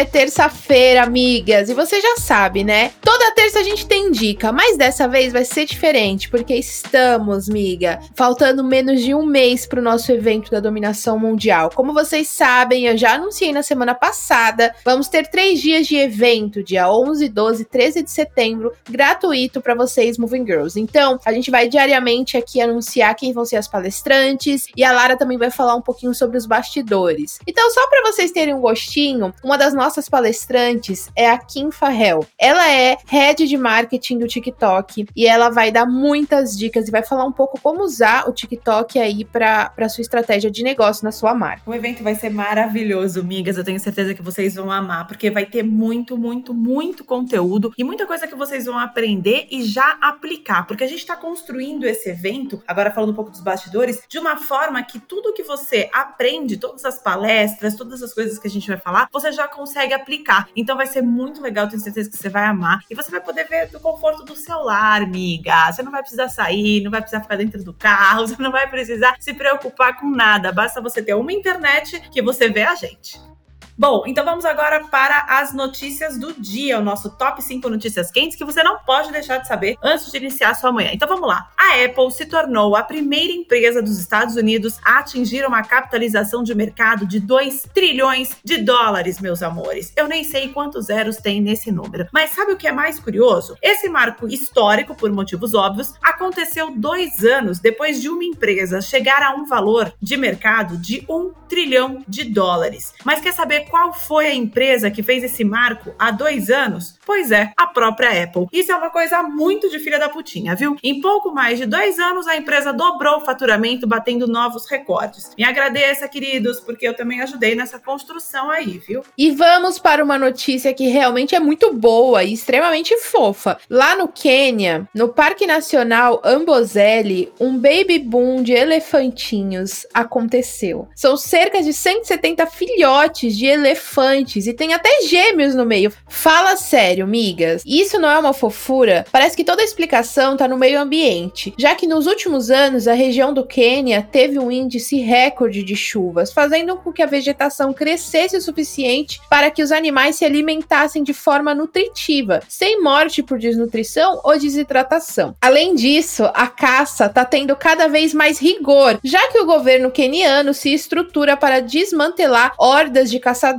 É 0.00 0.04
terça-feira, 0.04 1.02
amigas, 1.02 1.68
e 1.68 1.74
você 1.74 2.00
já 2.00 2.16
sabe, 2.16 2.62
né? 2.62 2.92
Toda 3.00 3.32
terça 3.32 3.58
a 3.60 3.62
gente 3.62 3.86
tem 3.86 4.10
dica, 4.10 4.52
mas 4.52 4.76
dessa 4.76 5.08
vez 5.08 5.32
vai 5.32 5.44
ser 5.44 5.64
diferente, 5.64 6.28
porque 6.28 6.54
estamos, 6.54 7.48
miga, 7.48 8.00
faltando 8.14 8.62
menos 8.62 9.02
de 9.02 9.14
um 9.14 9.24
mês 9.26 9.66
para 9.66 9.80
o 9.80 9.82
nosso 9.82 10.12
evento 10.12 10.50
da 10.50 10.60
dominação 10.60 11.18
mundial. 11.18 11.70
Como 11.74 11.92
vocês 11.94 12.28
sabem, 12.28 12.86
eu 12.86 12.96
já 12.96 13.14
anunciei 13.14 13.52
na 13.52 13.62
semana 13.62 13.94
passada, 13.94 14.74
vamos 14.84 15.08
ter 15.08 15.28
três 15.28 15.60
dias 15.60 15.86
de 15.86 15.96
evento, 15.96 16.62
dia 16.62 16.90
11, 16.90 17.28
12 17.28 17.62
e 17.62 17.66
13 17.66 18.02
de 18.02 18.10
setembro, 18.10 18.72
gratuito 18.88 19.60
para 19.60 19.74
vocês, 19.74 20.16
Moving 20.16 20.46
Girls. 20.46 20.80
Então, 20.80 21.18
a 21.24 21.32
gente 21.32 21.50
vai 21.50 21.68
diariamente 21.68 22.36
aqui 22.36 22.60
anunciar 22.60 23.14
quem 23.14 23.32
vão 23.32 23.44
ser 23.44 23.56
as 23.56 23.68
palestrantes 23.68 24.66
e 24.76 24.82
a 24.82 24.92
Lara 24.92 25.16
também 25.16 25.36
vai 25.36 25.50
falar 25.50 25.74
um 25.74 25.82
pouquinho 25.82 26.14
sobre 26.14 26.38
os 26.38 26.46
bastidores. 26.46 27.38
Então, 27.46 27.70
só 27.70 27.86
para 27.88 28.10
vocês 28.10 28.30
terem 28.30 28.54
um 28.54 28.60
gostinho, 28.60 29.34
uma 29.42 29.58
das 29.58 29.70
das 29.70 29.74
nossas 29.90 30.08
palestrantes 30.08 31.10
é 31.16 31.28
a 31.28 31.36
Kim 31.36 31.72
Farrell. 31.72 32.24
Ela 32.38 32.70
é 32.70 32.96
head 33.08 33.48
de 33.48 33.56
marketing 33.56 34.18
do 34.18 34.28
TikTok 34.28 35.08
e 35.16 35.26
ela 35.26 35.50
vai 35.50 35.72
dar 35.72 35.84
muitas 35.84 36.56
dicas 36.56 36.86
e 36.86 36.92
vai 36.92 37.02
falar 37.02 37.24
um 37.24 37.32
pouco 37.32 37.60
como 37.60 37.82
usar 37.82 38.28
o 38.28 38.32
TikTok 38.32 39.00
aí 39.00 39.24
para 39.24 39.88
sua 39.88 40.02
estratégia 40.02 40.48
de 40.48 40.62
negócio 40.62 41.02
na 41.02 41.10
sua 41.10 41.34
marca. 41.34 41.68
O 41.68 41.74
evento 41.74 42.04
vai 42.04 42.14
ser 42.14 42.30
maravilhoso, 42.30 43.24
migas. 43.24 43.58
Eu 43.58 43.64
tenho 43.64 43.80
certeza 43.80 44.14
que 44.14 44.22
vocês 44.22 44.54
vão 44.54 44.70
amar, 44.70 45.08
porque 45.08 45.28
vai 45.28 45.44
ter 45.44 45.64
muito, 45.64 46.16
muito, 46.16 46.54
muito 46.54 47.02
conteúdo 47.02 47.74
e 47.76 47.82
muita 47.82 48.06
coisa 48.06 48.28
que 48.28 48.36
vocês 48.36 48.66
vão 48.66 48.78
aprender 48.78 49.48
e 49.50 49.64
já 49.64 49.98
aplicar, 50.00 50.68
porque 50.68 50.84
a 50.84 50.86
gente 50.86 51.00
está 51.00 51.16
construindo 51.16 51.84
esse 51.84 52.08
evento, 52.10 52.62
agora 52.64 52.92
falando 52.92 53.10
um 53.10 53.16
pouco 53.16 53.32
dos 53.32 53.40
bastidores, 53.40 54.04
de 54.08 54.20
uma 54.20 54.36
forma 54.36 54.80
que 54.84 55.00
tudo 55.00 55.32
que 55.32 55.42
você 55.42 55.90
aprende, 55.92 56.58
todas 56.58 56.84
as 56.84 57.02
palestras, 57.02 57.74
todas 57.74 58.04
as 58.04 58.14
coisas 58.14 58.38
que 58.38 58.46
a 58.46 58.50
gente 58.50 58.68
vai 58.68 58.76
falar, 58.76 59.08
você 59.12 59.32
já 59.32 59.48
consegue 59.48 59.79
aplicar. 59.94 60.48
Então 60.54 60.76
vai 60.76 60.86
ser 60.86 61.02
muito 61.02 61.40
legal, 61.40 61.68
tenho 61.68 61.80
certeza 61.80 62.10
que 62.10 62.16
você 62.16 62.28
vai 62.28 62.44
amar. 62.44 62.80
E 62.90 62.94
você 62.94 63.10
vai 63.10 63.20
poder 63.20 63.44
ver 63.48 63.68
do 63.68 63.80
conforto 63.80 64.24
do 64.24 64.36
celular, 64.36 65.02
amiga. 65.02 65.70
Você 65.72 65.82
não 65.82 65.92
vai 65.92 66.00
precisar 66.00 66.28
sair, 66.28 66.82
não 66.82 66.90
vai 66.90 67.00
precisar 67.00 67.22
ficar 67.22 67.36
dentro 67.36 67.62
do 67.62 67.72
carro, 67.72 68.26
você 68.28 68.40
não 68.42 68.50
vai 68.52 68.68
precisar 68.68 69.16
se 69.18 69.32
preocupar 69.34 69.98
com 69.98 70.10
nada. 70.10 70.52
Basta 70.52 70.80
você 70.80 71.02
ter 71.02 71.14
uma 71.14 71.32
internet 71.32 72.00
que 72.10 72.22
você 72.22 72.48
vê 72.48 72.62
a 72.62 72.74
gente. 72.74 73.29
Bom, 73.80 74.04
então 74.06 74.26
vamos 74.26 74.44
agora 74.44 74.84
para 74.88 75.24
as 75.26 75.54
notícias 75.54 76.18
do 76.18 76.34
dia, 76.34 76.78
o 76.78 76.82
nosso 76.82 77.08
top 77.16 77.42
5 77.42 77.66
notícias 77.70 78.10
quentes 78.10 78.36
que 78.36 78.44
você 78.44 78.62
não 78.62 78.78
pode 78.80 79.10
deixar 79.10 79.38
de 79.38 79.48
saber 79.48 79.78
antes 79.82 80.12
de 80.12 80.18
iniciar 80.18 80.52
sua 80.52 80.70
manhã. 80.70 80.90
Então 80.92 81.08
vamos 81.08 81.26
lá. 81.26 81.50
A 81.56 81.82
Apple 81.82 82.10
se 82.10 82.26
tornou 82.26 82.76
a 82.76 82.82
primeira 82.82 83.32
empresa 83.32 83.80
dos 83.80 83.98
Estados 83.98 84.36
Unidos 84.36 84.78
a 84.84 84.98
atingir 84.98 85.46
uma 85.46 85.62
capitalização 85.62 86.42
de 86.42 86.54
mercado 86.54 87.06
de 87.06 87.18
2 87.20 87.70
trilhões 87.72 88.36
de 88.44 88.58
dólares, 88.58 89.18
meus 89.18 89.42
amores. 89.42 89.94
Eu 89.96 90.06
nem 90.06 90.24
sei 90.24 90.48
quantos 90.48 90.84
zeros 90.84 91.16
tem 91.16 91.40
nesse 91.40 91.72
número. 91.72 92.06
Mas 92.12 92.32
sabe 92.32 92.52
o 92.52 92.58
que 92.58 92.68
é 92.68 92.72
mais 92.72 93.00
curioso? 93.00 93.56
Esse 93.62 93.88
marco 93.88 94.28
histórico, 94.28 94.94
por 94.94 95.10
motivos 95.10 95.54
óbvios, 95.54 95.94
aconteceu 96.02 96.70
dois 96.76 97.24
anos 97.24 97.60
depois 97.60 97.98
de 97.98 98.10
uma 98.10 98.24
empresa 98.24 98.82
chegar 98.82 99.22
a 99.22 99.34
um 99.34 99.46
valor 99.46 99.90
de 100.02 100.18
mercado 100.18 100.76
de 100.76 101.02
1 101.08 101.32
trilhão 101.48 102.04
de 102.06 102.24
dólares. 102.24 102.92
Mas 103.04 103.20
quer 103.20 103.32
saber 103.32 103.69
qual 103.70 103.92
foi 103.92 104.26
a 104.26 104.34
empresa 104.34 104.90
que 104.90 105.02
fez 105.02 105.22
esse 105.22 105.44
marco 105.44 105.94
há 105.98 106.10
dois 106.10 106.50
anos? 106.50 106.98
Pois 107.06 107.30
é, 107.30 107.52
a 107.56 107.66
própria 107.66 108.22
Apple. 108.24 108.46
Isso 108.52 108.72
é 108.72 108.76
uma 108.76 108.90
coisa 108.90 109.22
muito 109.22 109.70
de 109.70 109.78
filha 109.78 109.98
da 109.98 110.08
putinha, 110.08 110.54
viu? 110.54 110.76
Em 110.82 111.00
pouco 111.00 111.32
mais 111.32 111.58
de 111.58 111.66
dois 111.66 111.98
anos, 111.98 112.26
a 112.26 112.36
empresa 112.36 112.72
dobrou 112.72 113.18
o 113.18 113.24
faturamento, 113.24 113.86
batendo 113.86 114.26
novos 114.26 114.68
recordes. 114.68 115.30
Me 115.38 115.44
agradeça, 115.44 116.08
queridos, 116.08 116.60
porque 116.60 116.86
eu 116.86 116.94
também 116.94 117.20
ajudei 117.20 117.54
nessa 117.54 117.78
construção 117.78 118.50
aí, 118.50 118.78
viu? 118.78 119.02
E 119.16 119.30
vamos 119.30 119.78
para 119.78 120.04
uma 120.04 120.18
notícia 120.18 120.74
que 120.74 120.88
realmente 120.88 121.34
é 121.34 121.40
muito 121.40 121.72
boa 121.72 122.24
e 122.24 122.32
extremamente 122.32 122.96
fofa. 122.98 123.58
Lá 123.68 123.96
no 123.96 124.08
Quênia, 124.08 124.88
no 124.94 125.08
Parque 125.08 125.46
Nacional 125.46 126.20
Amboseli, 126.24 127.32
um 127.38 127.56
baby 127.56 127.98
boom 127.98 128.42
de 128.42 128.52
elefantinhos 128.52 129.86
aconteceu. 129.94 130.88
São 130.94 131.16
cerca 131.16 131.62
de 131.62 131.72
170 131.72 132.46
filhotes 132.46 133.36
de 133.36 133.46
elefantes 133.60 134.46
e 134.46 134.52
tem 134.52 134.74
até 134.74 135.02
gêmeos 135.02 135.54
no 135.54 135.64
meio. 135.64 135.92
Fala 136.08 136.56
sério, 136.56 137.06
migas. 137.06 137.62
Isso 137.66 137.98
não 137.98 138.10
é 138.10 138.18
uma 138.18 138.32
fofura? 138.32 139.04
Parece 139.12 139.36
que 139.36 139.44
toda 139.44 139.62
a 139.62 139.64
explicação 139.64 140.36
tá 140.36 140.48
no 140.48 140.56
meio 140.56 140.80
ambiente, 140.80 141.54
já 141.58 141.74
que 141.74 141.86
nos 141.86 142.06
últimos 142.06 142.50
anos 142.50 142.88
a 142.88 142.94
região 142.94 143.32
do 143.32 143.46
Quênia 143.46 144.06
teve 144.10 144.38
um 144.38 144.50
índice 144.50 144.96
recorde 144.96 145.62
de 145.62 145.76
chuvas, 145.76 146.32
fazendo 146.32 146.76
com 146.76 146.92
que 146.92 147.02
a 147.02 147.06
vegetação 147.06 147.72
crescesse 147.72 148.36
o 148.36 148.40
suficiente 148.40 149.20
para 149.28 149.50
que 149.50 149.62
os 149.62 149.72
animais 149.72 150.16
se 150.16 150.24
alimentassem 150.24 151.02
de 151.02 151.12
forma 151.12 151.54
nutritiva, 151.54 152.40
sem 152.48 152.82
morte 152.82 153.22
por 153.22 153.38
desnutrição 153.38 154.20
ou 154.24 154.38
desidratação. 154.38 155.34
Além 155.40 155.74
disso, 155.74 156.24
a 156.34 156.46
caça 156.46 157.08
tá 157.08 157.24
tendo 157.24 157.54
cada 157.56 157.88
vez 157.88 158.14
mais 158.14 158.38
rigor, 158.38 158.98
já 159.04 159.28
que 159.28 159.38
o 159.38 159.46
governo 159.46 159.90
queniano 159.90 160.54
se 160.54 160.72
estrutura 160.72 161.36
para 161.36 161.60
desmantelar 161.60 162.54
hordas 162.58 163.10
de 163.10 163.18
caçadores 163.18 163.49